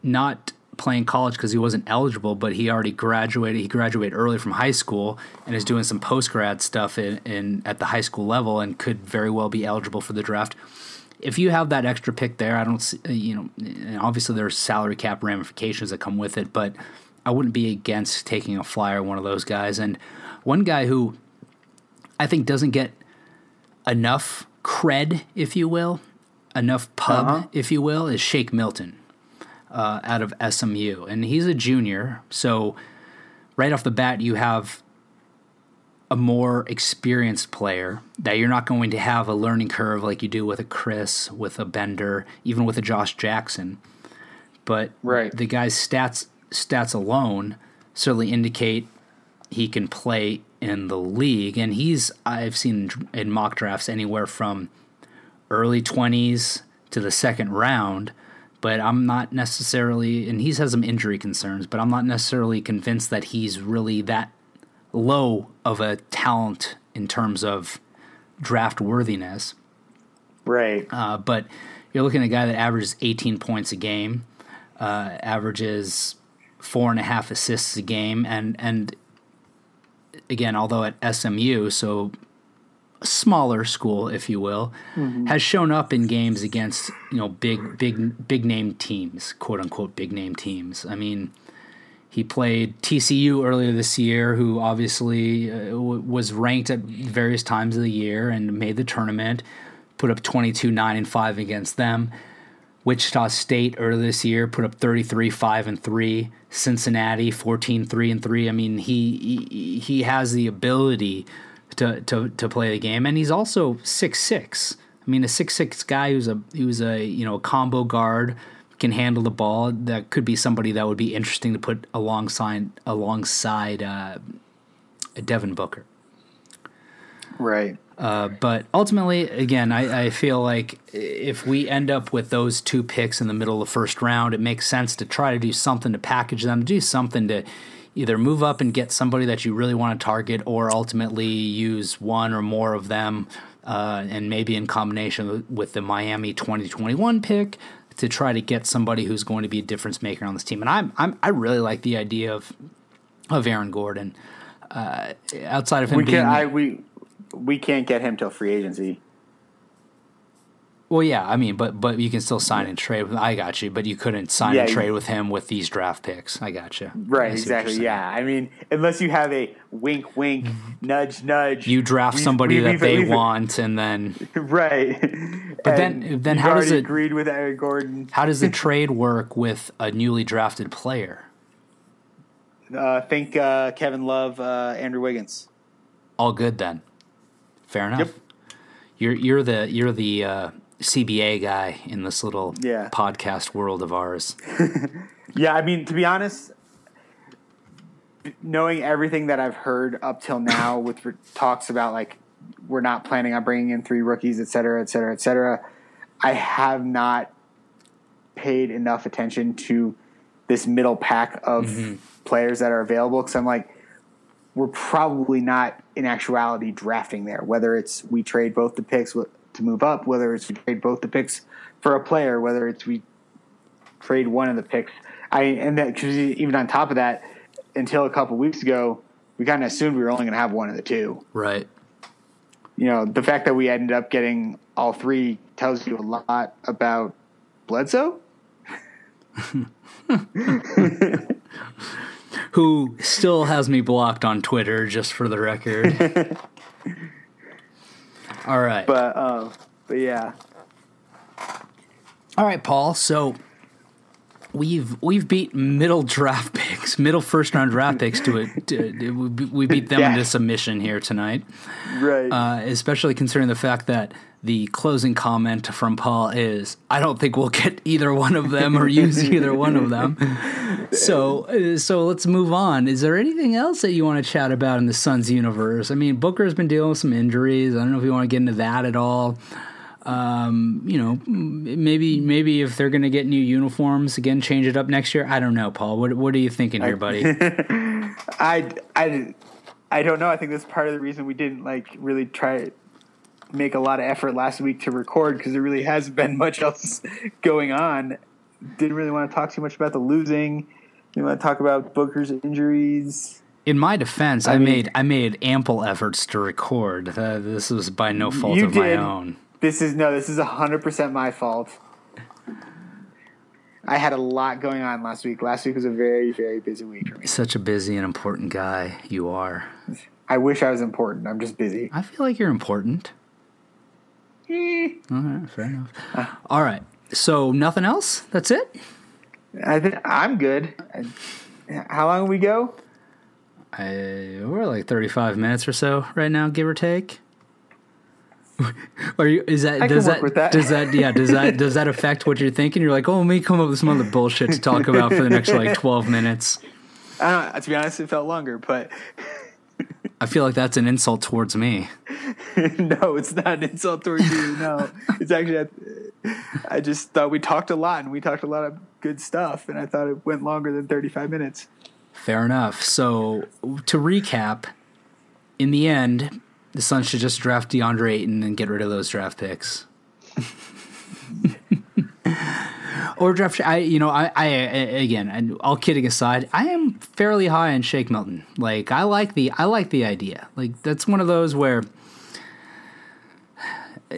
not 0.04 0.54
playing 0.78 1.06
college 1.06 1.36
because 1.36 1.52
he 1.52 1.58
wasn't 1.58 1.84
eligible, 1.88 2.36
but 2.36 2.54
he 2.54 2.70
already 2.70 2.92
graduated. 2.92 3.62
He 3.62 3.68
graduated 3.68 4.18
early 4.18 4.38
from 4.38 4.54
high 4.54 4.72
school 4.72 5.20
and 5.46 5.56
is 5.56 5.64
doing 5.64 5.84
some 5.84 6.00
post 6.00 6.32
grad 6.32 6.62
stuff 6.62 6.98
in, 6.98 7.20
in 7.26 7.62
at 7.66 7.80
the 7.80 7.86
high 7.86 8.02
school 8.02 8.26
level 8.26 8.60
and 8.60 8.78
could 8.78 9.06
very 9.06 9.30
well 9.30 9.50
be 9.50 9.66
eligible 9.66 10.02
for 10.02 10.14
the 10.14 10.24
draft. 10.24 10.56
If 11.22 11.38
you 11.38 11.50
have 11.52 11.70
that 11.70 11.86
extra 11.86 12.14
pick 12.14 12.38
there, 12.38 12.58
I 12.58 12.64
don't 12.64 12.82
see, 12.82 13.00
uh, 13.08 13.12
you 13.12 13.36
know, 13.36 14.00
obviously 14.00 14.36
there's 14.36 14.58
salary 14.58 14.96
cap 14.96 15.24
ramifications 15.24 15.92
that 15.92 16.00
come 16.00 16.18
with 16.18 16.38
it, 16.38 16.52
but 16.52 16.76
I 17.26 17.32
wouldn't 17.32 17.54
be 17.54 17.72
against 17.72 18.26
taking 18.26 18.58
a 18.58 18.64
flyer 18.64 19.04
one 19.04 19.18
of 19.18 19.24
those 19.24 19.44
guys. 19.44 19.80
And 19.80 19.98
one 20.44 20.64
guy 20.64 20.88
who 20.88 21.16
I 22.20 22.28
think 22.28 22.46
doesn't 22.46 22.72
get 22.72 22.92
enough 23.88 24.48
cred, 24.64 25.22
if 25.36 25.56
you 25.56 25.68
will, 25.68 26.00
enough 26.56 26.94
pub, 26.96 27.28
uh-huh. 27.28 27.48
if 27.52 27.72
you 27.72 27.82
will, 27.82 28.08
is 28.08 28.22
Shake 28.22 28.52
Milton 28.52 28.98
uh, 29.70 30.00
out 30.04 30.22
of 30.22 30.34
SMU. 30.50 31.06
And 31.06 31.26
he's 31.26 31.46
a 31.46 31.54
junior. 31.54 32.22
So, 32.30 32.76
right 33.56 33.72
off 33.72 33.84
the 33.84 33.92
bat, 33.92 34.22
you 34.22 34.36
have 34.36 34.82
a 36.12 36.16
more 36.18 36.66
experienced 36.68 37.52
player 37.52 38.02
that 38.20 38.38
you're 38.38 38.50
not 38.50 38.66
going 38.66 38.92
to 38.92 39.00
have 39.00 39.30
a 39.30 39.34
learning 39.34 39.70
curve 39.70 40.04
like 40.04 40.22
you 40.22 40.28
do 40.28 40.46
with 40.46 40.60
a 40.60 40.64
Chriss, 40.66 41.32
with 41.32 41.58
a 41.58 41.64
Bender, 41.64 42.26
even 42.44 42.66
with 42.66 42.78
a 42.78 42.82
Josh 42.82 43.16
Jackson. 43.16 43.78
But 44.66 44.92
right. 45.04 45.36
the 45.36 45.46
guy's 45.46 45.74
stats 45.74 46.28
stats 46.50 46.94
alone 46.94 47.56
certainly 47.94 48.30
indicate 48.30 48.90
he 49.50 49.70
can 49.70 49.88
play 49.88 50.42
in 50.60 50.90
the 50.90 50.98
league, 50.98 51.58
and 51.58 51.74
he's 51.76 52.12
I've 52.26 52.58
seen 52.58 52.92
in 53.14 53.32
mock 53.32 53.56
drafts 53.56 53.88
anywhere 53.88 54.28
from 54.28 54.70
early 55.50 55.82
twenties 55.82 56.64
to 56.90 57.00
the 57.00 57.10
second 57.10 57.54
round. 57.54 58.12
But 58.60 58.82
I'm 58.82 59.06
not 59.06 59.32
necessarily, 59.32 60.30
and 60.30 60.42
he's 60.42 60.58
has 60.58 60.72
some 60.72 60.84
injury 60.84 61.18
concerns, 61.18 61.68
but 61.68 61.80
I'm 61.80 61.90
not 61.90 62.06
necessarily 62.06 62.60
convinced 62.60 63.10
that 63.12 63.26
he's 63.26 63.62
really 63.62 64.02
that 64.04 64.30
low 64.94 65.48
of 65.64 65.80
a 65.80 65.98
talent 65.98 66.76
in 66.94 67.08
terms 67.08 67.44
of 67.44 67.80
draft 68.40 68.82
worthiness. 68.82 69.54
Right. 70.46 70.88
Uh, 70.92 71.18
but 71.18 71.46
you're 71.94 72.04
looking 72.04 72.22
at 72.22 72.26
a 72.26 72.30
guy 72.30 72.46
that 72.46 72.56
averages 72.56 72.96
18 73.02 73.38
points 73.38 73.72
a 73.72 73.76
game, 73.76 74.26
uh, 74.80 75.18
averages 75.22 76.16
four 76.60 76.92
and 76.92 77.00
a 77.00 77.04
half 77.04 77.32
assists 77.32 77.76
a 77.78 77.82
game, 77.82 78.26
and 78.26 78.56
and 78.60 78.96
again, 80.30 80.56
although 80.56 80.84
at 80.84 81.16
SMU, 81.16 81.70
so 81.70 82.12
a 83.02 83.06
smaller 83.06 83.66
school, 83.66 84.08
if 84.08 84.30
you 84.30 84.40
will, 84.40 84.72
mm-hmm. 84.96 85.26
has 85.26 85.42
shown 85.42 85.72
up 85.72 85.92
in 85.92 86.08
games 86.08 86.44
against 86.44 86.90
you 87.12 87.18
know 87.18 87.28
big 87.28 87.78
big 87.78 88.28
big 88.28 88.46
name 88.46 88.76
teams, 88.76 89.34
quote 89.34 89.60
unquote 89.60 89.96
big 89.96 90.12
name 90.12 90.36
teams. 90.36 90.86
I 90.86 90.96
mean, 90.96 91.32
he 92.12 92.26
played 92.26 92.78
TCU 92.82 93.46
earlier 93.46 93.72
this 93.72 93.98
year, 93.98 94.36
who 94.36 94.60
obviously 94.60 95.50
uh, 95.50 95.70
w- 95.70 96.02
was 96.02 96.34
ranked 96.34 96.70
at 96.70 96.80
various 96.80 97.42
times 97.42 97.78
of 97.78 97.84
the 97.84 97.90
year 97.90 98.30
and 98.30 98.60
made 98.60 98.76
the 98.76 98.84
tournament. 98.84 99.44
Put 99.98 100.12
up 100.12 100.22
22 100.22 100.72
9 100.72 100.98
and 100.98 101.08
5 101.08 101.38
against 101.38 101.78
them. 101.78 102.12
Wichita 102.84 103.30
State 103.30 103.76
earlier 103.78 104.02
this 104.02 104.26
year 104.26 104.46
put 104.46 104.66
up 104.66 104.76
33 104.76 105.30
5 105.30 105.68
and 105.68 105.82
3. 105.82 106.30
Cincinnati 106.50 107.32
14 107.32 107.86
3 107.86 108.12
and 108.12 108.22
3. 108.22 108.50
I 108.50 108.52
mean, 108.52 108.78
he 108.78 109.48
he, 109.50 109.80
he 109.80 110.04
has 110.04 110.34
the 110.34 110.48
ability 110.48 111.26
to, 111.78 112.02
to 112.02 112.28
to 112.28 112.50
play 112.50 112.72
the 112.72 112.80
game 112.80 113.06
and 113.06 113.16
he's 113.16 113.32
also 113.32 113.78
six 113.84 114.20
six. 114.20 114.76
I 115.08 115.10
mean, 115.10 115.24
a 115.24 115.30
six 115.30 115.56
six 115.56 115.82
guy 115.82 116.12
who's 116.12 116.28
a 116.28 116.42
who's 116.58 116.82
a, 116.82 117.06
you 117.06 117.24
know, 117.24 117.36
a 117.36 117.40
combo 117.40 117.86
guard 117.86 118.36
can 118.82 118.92
handle 118.92 119.24
the 119.24 119.32
ball. 119.32 119.72
That 119.72 120.10
could 120.10 120.26
be 120.26 120.36
somebody 120.36 120.74
that 120.74 120.88
would 120.88 120.98
be 120.98 121.16
interesting 121.16 121.54
to 121.54 121.60
put 121.60 121.88
alongside 121.94 122.72
alongside 122.86 123.82
uh, 123.82 124.18
Devin 125.24 125.54
Booker. 125.54 125.86
Right. 127.40 127.78
Uh, 127.98 128.30
but 128.30 128.66
ultimately, 128.74 129.30
again, 129.30 129.72
I, 129.72 130.06
I, 130.06 130.10
feel 130.10 130.42
like 130.42 130.80
if 130.92 131.46
we 131.46 131.70
end 131.70 131.92
up 131.92 132.12
with 132.12 132.32
those 132.32 132.60
two 132.60 132.82
picks 132.82 133.22
in 133.22 133.28
the 133.28 133.34
middle 133.34 133.62
of 133.62 133.68
the 133.68 133.72
first 133.72 134.02
round, 134.02 134.34
it 134.34 134.40
makes 134.40 134.68
sense 134.68 134.96
to 134.96 135.06
try 135.06 135.34
to 135.34 135.40
do 135.40 135.54
something 135.54 135.92
to 135.92 136.00
package 136.00 136.42
them, 136.44 136.66
do 136.66 136.82
something 136.82 137.28
to 137.28 137.44
either 137.94 138.18
move 138.18 138.42
up 138.42 138.60
and 138.60 138.74
get 138.74 138.92
somebody 138.92 139.26
that 139.26 139.46
you 139.46 139.54
really 139.54 139.76
want 139.76 140.00
to 140.00 140.04
target, 140.04 140.42
or 140.46 140.72
ultimately 140.72 141.28
use 141.28 142.02
one 142.02 142.34
or 142.34 142.42
more 142.42 142.74
of 142.74 142.88
them, 142.88 143.28
uh, 143.66 144.04
and 144.10 144.32
maybe 144.32 144.56
in 144.56 144.66
combination 144.66 145.46
with 145.48 145.74
the 145.74 145.82
Miami 145.82 146.34
2021 146.34 147.22
pick 147.22 147.60
to 147.98 148.08
try 148.08 148.34
to 148.34 148.42
get 148.42 148.66
somebody 148.66 149.06
who's 149.06 149.24
going 149.24 149.44
to 149.44 149.50
be 149.50 149.60
a 149.60 149.64
difference 149.64 150.02
maker 150.02 150.26
on 150.26 150.34
this 150.34 150.44
team. 150.44 150.62
And 150.62 150.70
I'm, 150.70 150.94
I'm 150.98 151.18
I 151.22 151.30
really 151.30 151.60
like 151.60 151.82
the 151.82 151.98
idea 151.98 152.34
of 152.34 152.54
of 153.30 153.48
Aaron 153.48 153.72
Gordon. 153.72 154.16
Uh, 154.70 155.14
outside 155.46 155.84
of 155.84 155.92
him 155.92 155.98
we 155.98 156.04
being, 156.06 156.18
can, 156.18 156.26
I, 156.26 156.46
we 156.46 156.82
we 157.34 157.58
can't 157.58 157.86
get 157.86 158.02
him 158.02 158.18
till 158.18 158.30
free 158.30 158.54
agency. 158.54 159.00
Well, 160.92 161.04
yeah, 161.04 161.26
I 161.26 161.38
mean, 161.38 161.56
but 161.56 161.80
but 161.80 162.00
you 162.00 162.10
can 162.10 162.20
still 162.20 162.42
sign 162.42 162.66
and 162.66 162.78
trade. 162.78 163.04
with 163.04 163.16
I 163.16 163.34
got 163.34 163.62
you, 163.62 163.72
but 163.72 163.86
you 163.86 163.96
couldn't 163.96 164.30
sign 164.30 164.56
yeah, 164.56 164.64
and 164.64 164.70
trade 164.70 164.92
with 164.92 165.06
him 165.08 165.30
with 165.30 165.48
these 165.48 165.70
draft 165.70 166.04
picks. 166.04 166.42
I 166.42 166.52
got 166.52 166.82
you. 166.82 166.92
Right, 166.94 167.32
exactly. 167.32 167.82
Yeah, 167.82 168.10
I 168.10 168.24
mean, 168.24 168.50
unless 168.70 169.00
you 169.00 169.10
have 169.10 169.32
a 169.32 169.56
wink, 169.72 170.18
wink, 170.18 170.48
nudge, 170.82 171.24
nudge. 171.24 171.66
You 171.66 171.82
draft 171.82 172.18
we, 172.18 172.24
somebody 172.24 172.58
we, 172.58 172.64
that 172.64 172.82
they 172.82 173.06
want, 173.06 173.58
and 173.58 173.80
then 173.80 174.16
right. 174.36 175.00
But 175.64 175.80
and 175.80 176.04
then, 176.04 176.22
then 176.24 176.38
how 176.38 176.56
does 176.56 176.72
it 176.72 176.80
agreed 176.80 177.14
with 177.14 177.30
Aaron 177.30 177.56
Gordon? 177.56 178.10
How 178.12 178.26
does 178.26 178.42
the 178.42 178.50
trade 178.64 178.92
work 178.92 179.38
with 179.38 179.72
a 179.80 179.92
newly 179.92 180.26
drafted 180.26 180.72
player? 180.72 181.24
Uh, 182.78 183.00
think 183.00 183.38
uh, 183.38 183.72
Kevin 183.72 184.06
Love, 184.06 184.42
uh, 184.42 184.76
Andrew 184.78 185.00
Wiggins. 185.00 185.48
All 186.20 186.34
good 186.34 186.58
then. 186.58 186.82
Fair 187.66 187.88
enough. 187.88 188.00
Yep. 188.00 188.16
You're 188.98 189.16
you're 189.16 189.44
the 189.44 189.72
you're 189.72 189.94
the 189.94 190.26
uh, 190.26 190.52
CBA 190.82 191.42
guy 191.42 191.80
in 191.86 192.04
this 192.04 192.24
little 192.24 192.56
yeah. 192.60 192.90
podcast 192.92 193.54
world 193.54 193.82
of 193.82 193.94
ours. 193.94 194.36
yeah, 195.36 195.54
I 195.54 195.62
mean 195.62 195.86
to 195.86 195.94
be 195.94 196.06
honest, 196.06 196.52
knowing 198.42 198.84
everything 198.84 199.28
that 199.28 199.40
I've 199.40 199.56
heard 199.56 199.98
up 200.02 200.22
till 200.22 200.40
now 200.40 200.80
with 200.88 201.00
talks 201.34 201.70
about 201.70 201.94
like 201.94 202.18
we're 202.68 202.82
not 202.82 203.04
planning 203.04 203.34
on 203.34 203.44
bringing 203.44 203.70
in 203.70 203.84
three 203.84 204.02
rookies, 204.02 204.40
et 204.40 204.48
cetera, 204.48 204.82
et 204.82 204.90
cetera, 204.90 205.14
et 205.14 205.22
cetera, 205.22 205.64
I 206.22 206.34
have 206.34 206.86
not 206.86 207.32
paid 208.36 208.72
enough 208.72 209.06
attention 209.06 209.54
to 209.54 209.96
this 210.48 210.66
middle 210.68 210.96
pack 210.96 211.40
of 211.44 211.66
Mm-hmm. 211.66 211.96
players 212.26 212.60
that 212.60 212.72
are 212.72 212.82
available. 212.82 213.22
Because 213.22 213.36
I'm 213.36 213.46
like, 213.46 213.70
we're 214.56 214.68
probably 214.68 215.40
not 215.42 215.80
in 215.96 216.06
actuality 216.06 216.72
drafting 216.72 217.26
there. 217.26 217.42
Whether 217.44 217.76
it's 217.76 218.04
we 218.06 218.24
trade 218.24 218.54
both 218.54 218.76
the 218.76 218.84
picks 218.84 219.14
wi- 219.14 219.30
to 219.54 219.64
move 219.64 219.84
up, 219.84 220.08
whether 220.08 220.34
it's 220.34 220.48
we 220.50 220.56
trade 220.56 220.82
both 220.82 221.02
the 221.02 221.08
picks 221.08 221.42
for 221.82 221.96
a 221.96 222.00
player, 222.04 222.40
whether 222.40 222.68
it's 222.68 222.86
we 222.86 223.02
trade 224.00 224.28
one 224.28 224.50
of 224.50 224.56
the 224.56 224.64
picks. 224.64 224.92
I 225.32 225.44
and 225.44 225.78
that 225.78 225.94
because 225.94 226.18
even 226.18 226.56
on 226.56 226.68
top 226.68 226.90
of 226.90 226.96
that, 226.96 227.24
until 227.76 228.06
a 228.06 228.10
couple 228.10 228.38
weeks 228.38 228.62
ago, 228.62 229.02
we 229.38 229.46
kind 229.46 229.64
of 229.64 229.68
assumed 229.68 229.96
we 229.96 230.04
were 230.04 230.12
only 230.12 230.26
going 230.26 230.34
to 230.34 230.40
have 230.40 230.52
one 230.52 230.70
of 230.70 230.76
the 230.76 230.82
two. 230.82 231.26
Right. 231.34 231.68
You 232.78 232.86
know, 232.86 233.06
the 233.06 233.24
fact 233.24 233.46
that 233.46 233.54
we 233.54 233.70
ended 233.70 233.96
up 233.96 234.10
getting 234.10 234.60
all 234.76 234.94
three 234.94 235.38
tells 235.56 235.86
you 235.86 235.98
a 235.98 236.02
lot 236.02 236.56
about 236.66 237.14
Bledsoe. 237.68 238.20
Who 242.52 242.98
still 243.00 243.46
has 243.46 243.70
me 243.70 243.82
blocked 243.82 244.26
on 244.26 244.42
Twitter, 244.42 244.88
just 244.88 245.14
for 245.14 245.28
the 245.28 245.40
record. 245.40 246.38
All 248.46 248.62
right. 248.62 248.86
But 248.88 249.16
uh, 249.16 249.50
but 249.88 250.00
yeah, 250.00 250.34
All 252.38 252.46
right, 252.46 252.64
Paul. 252.64 252.94
So 252.94 253.36
we've 254.54 255.02
we've 255.02 255.28
beat 255.28 255.54
middle 255.56 256.04
draft 256.04 256.54
picks, 256.56 256.98
middle 257.00 257.22
first 257.22 257.54
round 257.56 257.72
draft 257.72 258.00
picks 258.00 258.20
to 258.22 258.38
it. 258.38 258.68
To, 258.68 259.12
we 259.12 259.46
we 259.46 259.68
beat 259.68 259.90
them 259.90 260.00
Yeah. 260.00 260.12
into 260.12 260.26
submission 260.26 260.80
here 260.80 261.00
tonight. 261.00 261.44
right. 262.00 262.30
Uh, 262.32 262.62
especially 262.66 263.14
considering 263.14 263.48
the 263.48 263.56
fact 263.56 263.88
that 263.88 264.14
the 264.44 264.66
closing 264.68 265.14
comment 265.14 265.68
from 265.68 265.96
Paul 265.96 266.30
is, 266.30 266.76
"I 266.90 267.00
don't 267.00 267.20
think 267.20 267.38
we'll 267.38 267.50
get 267.50 267.80
either 267.86 268.12
one 268.12 268.36
of 268.36 268.50
them 268.50 268.76
or 268.76 268.88
use 268.88 269.24
either 269.36 269.54
one 269.54 269.76
of 269.76 269.90
them." 269.92 270.18
So, 270.92 271.44
uh, 271.44 271.78
so 271.78 272.06
let's 272.08 272.26
move 272.26 272.52
on. 272.52 272.88
Is 272.88 273.02
there 273.02 273.18
anything 273.18 273.56
else 273.56 273.82
that 273.82 273.92
you 273.92 274.04
want 274.04 274.24
to 274.26 274.30
chat 274.32 274.52
about 274.52 274.80
in 274.80 274.88
the 274.88 274.94
Suns 274.94 275.30
universe? 275.30 275.92
I 275.92 275.96
mean, 275.96 276.16
Booker's 276.16 276.54
been 276.56 276.68
dealing 276.68 276.90
with 276.90 276.98
some 276.98 277.14
injuries. 277.14 277.76
I 277.76 277.80
don't 277.80 277.92
know 277.92 278.00
if 278.00 278.04
you 278.04 278.12
want 278.12 278.24
to 278.24 278.28
get 278.28 278.38
into 278.38 278.54
that 278.54 278.84
at 278.86 278.96
all. 278.96 279.38
Um, 280.04 280.82
you 280.86 280.98
know, 280.98 281.20
maybe 281.28 282.20
maybe 282.20 282.62
if 282.62 282.76
they're 282.76 282.90
going 282.90 283.04
to 283.04 283.10
get 283.10 283.28
new 283.28 283.40
uniforms 283.40 284.18
again, 284.18 284.42
change 284.42 284.66
it 284.66 284.76
up 284.76 284.88
next 284.88 285.14
year. 285.14 285.28
I 285.28 285.40
don't 285.40 285.54
know, 285.54 285.70
Paul. 285.72 286.00
What 286.00 286.14
what 286.16 286.34
are 286.34 286.40
you 286.40 286.50
thinking 286.50 286.82
here, 286.82 286.98
buddy? 286.98 287.24
I, 288.40 288.72
I, 288.96 289.36
I 289.92 290.04
don't 290.04 290.20
know. 290.20 290.30
I 290.30 290.38
think 290.38 290.52
that's 290.52 290.66
part 290.66 290.88
of 290.88 290.94
the 290.94 291.00
reason 291.00 291.26
we 291.26 291.34
didn't 291.34 291.64
like 291.64 291.88
really 292.00 292.26
try 292.26 292.72
make 293.54 293.76
a 293.76 293.80
lot 293.80 294.00
of 294.00 294.06
effort 294.06 294.34
last 294.34 294.62
week 294.62 294.82
to 294.82 294.92
record 294.92 295.38
because 295.38 295.54
there 295.54 295.62
really 295.62 295.84
hasn't 295.84 296.16
been 296.16 296.38
much 296.38 296.62
else 296.62 297.02
going 297.42 297.72
on. 297.72 298.18
Didn't 298.78 298.96
really 298.96 299.12
want 299.12 299.30
to 299.30 299.36
talk 299.36 299.52
too 299.52 299.62
much 299.62 299.76
about 299.76 299.94
the 299.94 300.00
losing. 300.00 300.68
Didn't 301.14 301.26
want 301.26 301.40
to 301.40 301.44
talk 301.46 301.60
about 301.60 301.94
Booker's 301.94 302.32
injuries. 302.32 303.42
In 303.66 303.78
my 303.78 303.98
defense, 303.98 304.48
I, 304.48 304.54
I 304.54 304.58
mean- 304.58 304.66
made 304.66 304.92
I 304.96 305.04
made 305.04 305.38
ample 305.42 305.84
efforts 305.84 306.26
to 306.28 306.40
record. 306.40 307.10
Uh, 307.18 307.40
this 307.40 307.70
was 307.70 307.90
by 307.90 308.12
no 308.12 308.32
fault 308.32 308.60
of 308.60 308.74
my 308.74 308.96
own. 308.96 309.38
This 309.62 309.82
is 309.82 309.96
no. 309.96 310.12
This 310.12 310.28
is 310.28 310.38
hundred 310.40 310.82
percent 310.84 311.14
my 311.14 311.32
fault. 311.32 311.70
I 313.86 313.98
had 313.98 314.14
a 314.14 314.18
lot 314.18 314.60
going 314.62 314.82
on 314.82 315.02
last 315.02 315.26
week. 315.26 315.42
Last 315.42 315.66
week 315.66 315.76
was 315.76 315.86
a 315.86 315.90
very, 315.90 316.32
very 316.32 316.60
busy 316.60 316.84
week 316.84 317.08
for 317.08 317.18
me. 317.18 317.26
Such 317.26 317.56
a 317.56 317.60
busy 317.60 317.96
and 317.96 318.06
important 318.06 318.52
guy 318.52 319.02
you 319.10 319.30
are. 319.30 319.66
I 320.30 320.38
wish 320.38 320.62
I 320.62 320.70
was 320.72 320.82
important. 320.82 321.28
I'm 321.28 321.40
just 321.40 321.58
busy. 321.58 321.90
I 321.92 322.02
feel 322.02 322.26
like 322.26 322.38
you're 322.38 322.50
important. 322.50 323.12
Eh, 324.50 324.90
All 325.10 325.18
right, 325.18 325.50
fair 325.50 325.66
enough. 325.66 325.92
All 326.50 326.64
right. 326.64 326.84
So 327.12 327.52
nothing 327.52 327.86
else? 327.86 328.22
That's 328.32 328.52
it? 328.52 328.76
I 329.66 329.80
think 329.80 329.96
I'm 330.06 330.38
good. 330.38 330.74
How 331.90 332.08
long 332.08 332.28
we 332.28 332.38
go? 332.38 332.76
I, 333.74 334.42
we're 334.44 334.66
like 334.66 334.88
35 334.88 335.38
minutes 335.38 335.68
or 335.68 335.74
so 335.74 336.06
right 336.16 336.32
now, 336.32 336.50
give 336.50 336.68
or 336.68 336.74
take. 336.74 337.20
Are 339.20 339.28
you? 339.28 339.44
Is 339.48 339.64
that 339.64 339.82
I 339.82 339.88
does 339.88 340.06
that, 340.06 340.22
with 340.22 340.36
that. 340.36 340.52
does 340.52 340.70
that 340.70 340.94
yeah 340.94 341.12
does 341.12 341.32
that 341.32 341.58
does 341.58 341.74
that 341.74 341.88
affect 341.88 342.26
what 342.26 342.40
you're 342.40 342.52
thinking? 342.52 342.82
You're 342.82 342.92
like, 342.92 343.08
oh, 343.08 343.18
let 343.18 343.28
me 343.28 343.40
come 343.40 343.60
up 343.60 343.70
with 343.70 343.80
some 343.80 343.90
other 343.90 344.04
bullshit 344.04 344.52
to 344.52 344.60
talk 344.60 344.88
about 344.88 345.12
for 345.14 345.24
the 345.24 345.30
next 345.30 345.50
like 345.54 345.74
12 345.78 346.10
minutes. 346.10 346.60
I 347.20 347.32
don't 347.32 347.54
know. 347.54 347.60
To 347.60 347.70
be 347.70 347.76
honest, 347.76 348.00
it 348.00 348.08
felt 348.10 348.28
longer, 348.28 348.58
but 348.58 348.92
I 350.20 350.26
feel 350.26 350.44
like 350.44 350.56
that's 350.56 350.78
an 350.78 350.88
insult 350.88 351.22
towards 351.22 351.56
me. 351.56 351.90
no, 352.58 353.16
it's 353.16 353.34
not 353.34 353.48
an 353.48 353.64
insult 353.64 354.04
towards 354.04 354.30
you. 354.30 354.58
No, 354.58 354.90
it's 355.20 355.32
actually. 355.32 355.68
I 356.70 356.80
just 356.80 357.12
thought 357.12 357.32
we 357.32 357.40
talked 357.40 357.72
a 357.72 357.76
lot, 357.76 358.04
and 358.04 358.12
we 358.12 358.22
talked 358.22 358.44
a 358.44 358.48
lot 358.48 358.64
of 358.64 358.80
good 359.02 359.20
stuff, 359.20 359.68
and 359.70 359.80
I 359.80 359.86
thought 359.86 360.08
it 360.08 360.26
went 360.26 360.44
longer 360.44 360.72
than 360.72 360.88
35 360.88 361.30
minutes. 361.30 361.68
Fair 362.14 362.46
enough. 362.46 362.84
So 362.84 363.46
to 363.88 363.98
recap, 363.98 364.66
in 365.58 365.72
the 365.72 365.88
end, 365.88 366.42
the 366.74 366.82
Suns 366.82 367.10
should 367.10 367.20
just 367.20 367.40
draft 367.40 367.72
DeAndre 367.72 368.14
Ayton 368.14 368.44
and 368.44 368.56
get 368.58 368.70
rid 368.70 368.82
of 368.82 368.90
those 368.90 369.10
draft 369.10 369.38
picks. 369.38 369.86
or 373.18 373.34
draft. 373.34 373.62
I 373.62 373.78
you 373.78 374.00
know 374.00 374.10
I, 374.10 374.32
I 374.36 374.46
again 374.46 375.30
and 375.30 375.58
all 375.62 375.78
kidding 375.78 376.06
aside, 376.06 376.50
I 376.52 376.70
am 376.70 376.94
fairly 376.96 377.48
high 377.48 377.74
on 377.74 377.82
Shake 377.82 378.10
Milton. 378.10 378.46
Like 378.58 378.92
I 378.92 379.04
like 379.04 379.34
the 379.34 379.52
I 379.52 379.66
like 379.66 379.90
the 379.90 380.06
idea. 380.06 380.48
Like 380.56 380.82
that's 380.82 381.08
one 381.08 381.22
of 381.22 381.28
those 381.28 381.56
where 381.56 381.84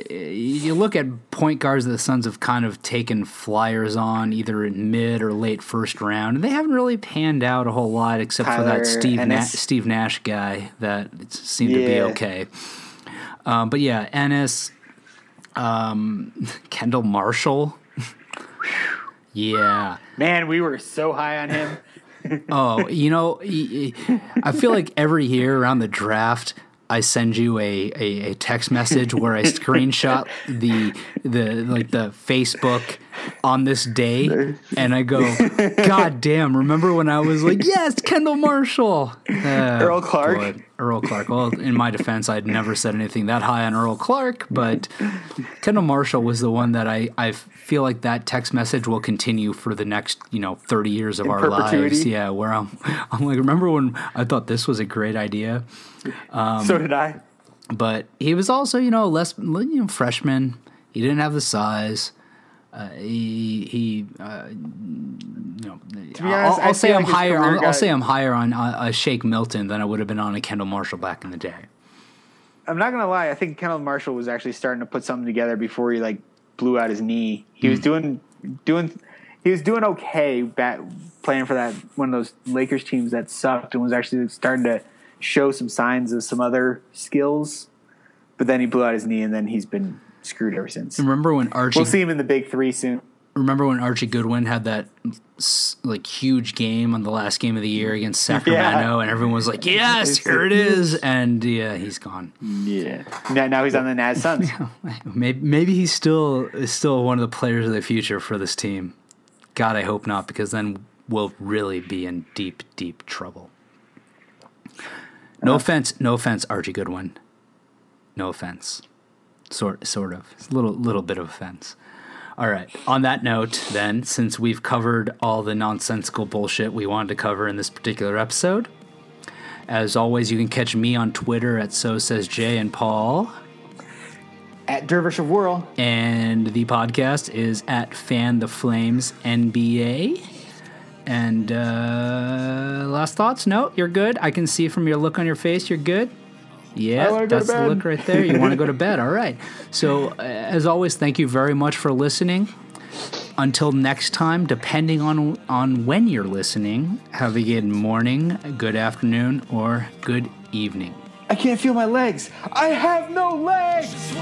you 0.10 0.74
look 0.74 0.96
at 0.96 1.32
point 1.32 1.60
guards 1.60 1.86
that 1.86 1.92
the 1.92 1.98
Suns 1.98 2.26
have 2.26 2.40
kind 2.40 2.66
of 2.66 2.82
taken 2.82 3.26
flyers 3.26 3.96
on 3.96 4.34
either 4.34 4.66
in 4.66 4.92
mid 4.92 5.22
or 5.22 5.34
late 5.34 5.62
first 5.62 6.02
round, 6.02 6.36
and 6.38 6.44
they 6.44 6.50
haven't 6.50 6.72
really 6.72 6.98
panned 6.98 7.44
out 7.44 7.68
a 7.68 7.72
whole 7.72 7.92
lot 7.92 8.20
except 8.20 8.50
for 8.50 8.64
that 8.64 8.86
Steve 8.86 9.20
Na- 9.26 9.42
Steve 9.42 9.86
Nash 9.86 10.20
guy 10.20 10.72
that 10.80 11.34
seemed 11.34 11.74
to 11.74 11.86
be 11.86 12.02
okay. 12.02 12.48
Um, 13.46 13.70
but 13.70 13.80
yeah, 13.80 14.10
Ennis, 14.14 14.72
um, 15.56 16.34
Kendall 16.70 17.04
Marshall. 17.04 17.78
yeah. 19.34 19.98
Man, 20.18 20.48
we 20.48 20.62
were 20.62 20.80
so 20.80 21.14
high 21.14 21.40
on 21.40 21.50
him. 21.50 21.78
Oh, 22.48 22.88
you 22.88 23.10
know, 23.10 23.42
I 23.44 24.54
feel 24.54 24.72
like 24.72 24.94
every 24.96 25.26
year 25.26 25.58
around 25.58 25.80
the 25.80 25.90
draft, 25.90 26.54
I 26.94 27.00
send 27.00 27.36
you 27.38 27.58
a, 27.60 27.92
a, 27.96 28.32
a 28.32 28.36
text 28.36 28.70
message 28.72 29.14
where 29.14 29.34
I 29.36 29.44
screenshot 29.60 30.28
the 30.48 30.94
the 31.24 31.46
like 31.76 31.90
the 31.92 32.10
Facebook 32.28 32.98
on 33.44 33.64
this 33.64 33.86
day, 33.86 34.56
and 34.78 34.94
I 34.94 35.02
go, 35.04 35.22
God 35.86 36.22
damn! 36.22 36.56
Remember 36.58 36.94
when 36.94 37.10
I 37.10 37.20
was 37.20 37.44
like, 37.44 37.64
yes, 37.64 38.00
Kendall 38.02 38.36
Marshall, 38.36 39.14
Uh, 39.30 39.34
Earl 39.82 40.02
Clark? 40.02 40.38
boy, 40.38 40.64
Earl 40.80 41.02
Clark. 41.02 41.30
Well, 41.30 41.48
in 41.60 41.74
my 41.76 41.90
defense, 41.92 42.30
I'd 42.30 42.46
never 42.48 42.76
said 42.76 42.96
anything 42.96 43.26
that 43.28 43.42
high 43.44 43.66
on 43.66 43.74
Earl 43.76 43.96
Clark, 43.96 44.48
but 44.52 44.88
Kendall 45.62 45.84
Marshall 45.84 46.22
was 46.24 46.40
the 46.42 46.52
one 46.52 46.74
that 46.74 46.88
I, 46.88 47.10
I 47.18 47.32
feel 47.32 47.82
like 47.82 48.02
that 48.02 48.26
text 48.26 48.54
message 48.54 48.88
will 48.88 49.00
continue 49.00 49.54
for 49.54 49.74
the 49.76 49.86
next, 49.86 50.20
you 50.32 50.40
know, 50.40 50.56
30 50.68 50.90
years 50.90 51.20
of 51.20 51.28
our 51.30 51.40
perpetuity? 51.40 51.96
lives. 51.96 52.06
Yeah, 52.06 52.30
where 52.30 52.52
I'm, 52.54 52.70
I'm 53.12 53.26
like, 53.26 53.38
remember 53.38 53.70
when 53.70 53.96
I 54.16 54.26
thought 54.26 54.48
this 54.48 54.68
was 54.68 54.80
a 54.80 54.86
great 54.86 55.16
idea? 55.16 55.64
Um, 56.30 56.66
so 56.66 56.78
did 56.78 56.94
I. 56.94 57.20
But 57.72 58.06
he 58.20 58.34
was 58.34 58.50
also, 58.50 58.78
you 58.78 58.92
know, 58.92 59.08
less, 59.08 59.36
you 59.38 59.76
know, 59.76 59.88
freshman. 59.88 60.58
He 60.92 61.02
didn't 61.02 61.20
have 61.20 61.34
the 61.34 61.42
size. 61.42 62.12
Uh, 62.72 62.90
he, 62.90 63.66
he, 63.66 64.06
uh, 64.20 64.48
you 64.50 65.68
know, 65.68 65.80
be 65.92 66.14
I'll, 66.22 66.60
I'll 66.60 66.74
say 66.74 66.94
I'm 66.94 67.04
like 67.04 67.14
higher. 67.14 67.38
I'll, 67.38 67.66
I'll 67.66 67.74
say 67.74 67.90
I'm 67.90 68.02
higher 68.02 68.34
on 68.34 68.52
uh, 68.52 68.78
a 68.80 68.92
Shake 68.92 69.24
Milton 69.24 69.68
than 69.68 69.80
I 69.80 69.86
would 69.86 70.00
have 70.00 70.08
been 70.08 70.20
on 70.20 70.34
a 70.34 70.42
Kendall 70.42 70.66
Marshall 70.66 70.98
back 70.98 71.24
in 71.24 71.32
the 71.32 71.38
day. 71.38 71.54
I'm 72.68 72.78
not 72.78 72.92
gonna 72.92 73.08
lie. 73.08 73.30
I 73.30 73.36
think 73.36 73.58
Kendall 73.58 73.80
Marshall 73.80 74.16
was 74.16 74.28
actually 74.28 74.54
starting 74.54 74.80
to 74.80 74.86
put 74.86 75.04
something 75.04 75.26
together 75.26 75.56
before 75.56 75.92
he 75.92 76.00
like 76.00 76.18
blew 76.58 76.80
out 76.80 76.90
his 76.90 77.02
knee. 77.02 77.46
He 77.54 77.70
was 77.70 77.80
doing 77.80 78.22
doing 78.66 79.00
he 79.44 79.52
was 79.52 79.62
doing 79.62 79.84
okay 79.84 80.42
back 80.42 80.80
playing 81.22 81.46
for 81.46 81.54
that 81.54 81.74
one 81.96 82.14
of 82.14 82.20
those 82.20 82.34
Lakers 82.52 82.84
teams 82.84 83.12
that 83.12 83.30
sucked 83.30 83.74
and 83.74 83.84
was 83.84 83.94
actually 83.94 84.28
starting 84.30 84.64
to 84.66 84.82
show 85.24 85.52
some 85.52 85.70
signs 85.70 86.12
of 86.12 86.24
some 86.24 86.40
other 86.42 86.82
skills. 86.92 87.68
But 88.38 88.48
then 88.48 88.60
he 88.60 88.66
blew 88.66 88.84
out 88.84 88.94
his 88.94 89.06
knee 89.06 89.22
and 89.22 89.34
then 89.34 89.48
he's 89.48 89.66
been 89.66 90.02
screwed 90.22 90.54
ever 90.56 90.68
since. 90.68 91.00
Remember 91.00 91.34
when 91.34 91.52
Archie 91.54 91.80
We'll 91.80 91.86
see 91.86 92.02
him 92.02 92.10
in 92.10 92.18
the 92.18 92.24
big 92.24 92.50
three 92.50 92.72
soon. 92.72 93.02
remember 93.36 93.66
when 93.66 93.80
Archie 93.80 94.08
Goodwin 94.08 94.46
had 94.46 94.64
that 94.66 94.88
like 95.84 96.06
huge 96.08 96.56
game 96.56 96.94
on 96.94 97.04
the 97.04 97.10
last 97.12 97.40
game 97.40 97.56
of 97.56 97.62
the 97.62 97.70
year 97.70 97.94
against 97.94 98.22
Sacramento, 98.24 99.00
and 99.00 99.10
everyone 99.10 99.34
was 99.34 99.48
like, 99.48 99.66
"Yes, 99.66 100.10
It's 100.10 100.18
here 100.20 100.46
it 100.46 100.52
is," 100.52 100.96
and 100.96 101.44
yeah, 101.44 101.76
he's 101.76 101.98
gone. 102.00 102.32
Yeah. 102.42 103.04
Now, 103.32 103.48
now 103.48 103.64
he's 103.64 103.76
on 103.76 103.86
the 103.86 103.96
Naz 103.96 104.22
Suns. 104.22 104.50
Maybe, 105.06 105.40
maybe 105.42 105.74
he's 105.74 105.92
still 105.92 106.46
is 106.54 106.72
still 106.72 107.04
one 107.04 107.18
of 107.20 107.30
the 107.30 107.36
players 107.36 107.66
of 107.66 107.74
the 107.74 107.82
future 107.82 108.20
for 108.20 108.38
this 108.38 108.56
team. 108.56 108.94
God, 109.56 109.76
I 109.76 109.82
hope 109.82 110.06
not, 110.08 110.28
because 110.28 110.52
then 110.52 110.86
we'll 111.10 111.34
really 111.40 111.80
be 111.80 112.06
in 112.06 112.26
deep, 112.36 112.64
deep 112.76 113.06
trouble. 113.06 113.50
No 115.44 115.52
uh-huh. 115.52 115.58
offense, 115.58 116.00
no 116.00 116.14
offense, 116.14 116.46
Archie 116.50 116.72
Goodwin. 116.74 117.18
No 118.16 118.30
offense, 118.30 118.82
sort 119.50 119.86
sort 119.86 120.14
of, 120.14 120.34
It's 120.38 120.48
a 120.50 120.54
little 120.54 120.74
little 120.74 121.02
bit 121.02 121.18
of 121.18 121.30
offense. 121.30 121.76
All 122.38 122.50
right. 122.50 122.68
On 122.88 123.04
that 123.04 123.24
note, 123.24 123.64
then, 123.72 124.02
since 124.04 124.40
we've 124.40 124.64
covered 124.64 125.16
all 125.20 125.44
the 125.44 125.54
nonsensical 125.54 126.26
bullshit 126.26 126.74
we 126.74 126.88
wanted 126.88 127.10
to 127.10 127.16
cover 127.16 127.48
in 127.48 127.58
this 127.58 127.70
particular 127.70 128.18
episode, 128.18 128.68
as 129.68 129.96
always, 129.96 130.32
you 130.32 130.38
can 130.38 130.48
catch 130.48 130.76
me 130.76 130.96
on 130.96 131.14
Twitter 131.14 131.60
at 131.60 131.74
So 131.74 132.00
Says 132.00 132.28
Jay 132.28 132.58
and 132.58 132.74
Paul. 132.74 133.32
At 134.68 134.88
Dervish 134.88 135.20
of 135.20 135.30
Whirl. 135.30 135.68
And 135.78 136.48
the 136.48 136.66
podcast 136.66 137.30
is 137.30 137.64
at 137.68 137.94
Fan 137.94 138.40
the 138.40 138.48
Flames 138.48 139.14
NBA. 139.24 140.33
And 141.06 141.52
uh, 141.52 142.86
last 142.88 143.16
thoughts? 143.16 143.46
No, 143.46 143.72
you're 143.76 143.88
good. 143.88 144.18
I 144.22 144.32
can 144.32 144.48
see 144.48 144.68
from 144.70 144.88
your 144.88 144.98
look 144.98 145.20
on 145.20 145.26
your 145.26 145.36
face, 145.36 145.70
you're 145.70 145.78
good. 145.78 146.10
Yeah, 146.76 147.26
that's 147.28 147.48
the 147.48 147.68
look 147.68 147.86
right 147.86 148.04
there. 148.06 148.24
You 148.26 148.40
want 148.40 148.52
to 148.52 148.56
go 148.58 148.66
to 148.66 148.74
bed. 148.88 149.00
All 149.00 149.10
right. 149.10 149.38
So, 149.72 150.10
uh, 150.10 150.22
as 150.22 150.66
always, 150.66 150.96
thank 150.96 151.20
you 151.20 151.28
very 151.28 151.54
much 151.54 151.78
for 151.78 151.92
listening. 151.92 152.48
Until 153.38 153.72
next 153.72 154.12
time, 154.14 154.46
depending 154.46 155.02
on 155.02 155.38
on 155.50 155.86
when 155.86 156.08
you're 156.08 156.24
listening, 156.24 157.00
have 157.12 157.36
a 157.36 157.42
good 157.42 157.66
morning, 157.66 158.38
good 158.58 158.76
afternoon, 158.76 159.44
or 159.52 159.88
good 160.02 160.30
evening. 160.52 160.94
I 161.30 161.36
can't 161.36 161.60
feel 161.60 161.74
my 161.74 161.86
legs. 161.86 162.30
I 162.52 162.68
have 162.68 163.10
no 163.10 163.36
legs. 163.36 164.14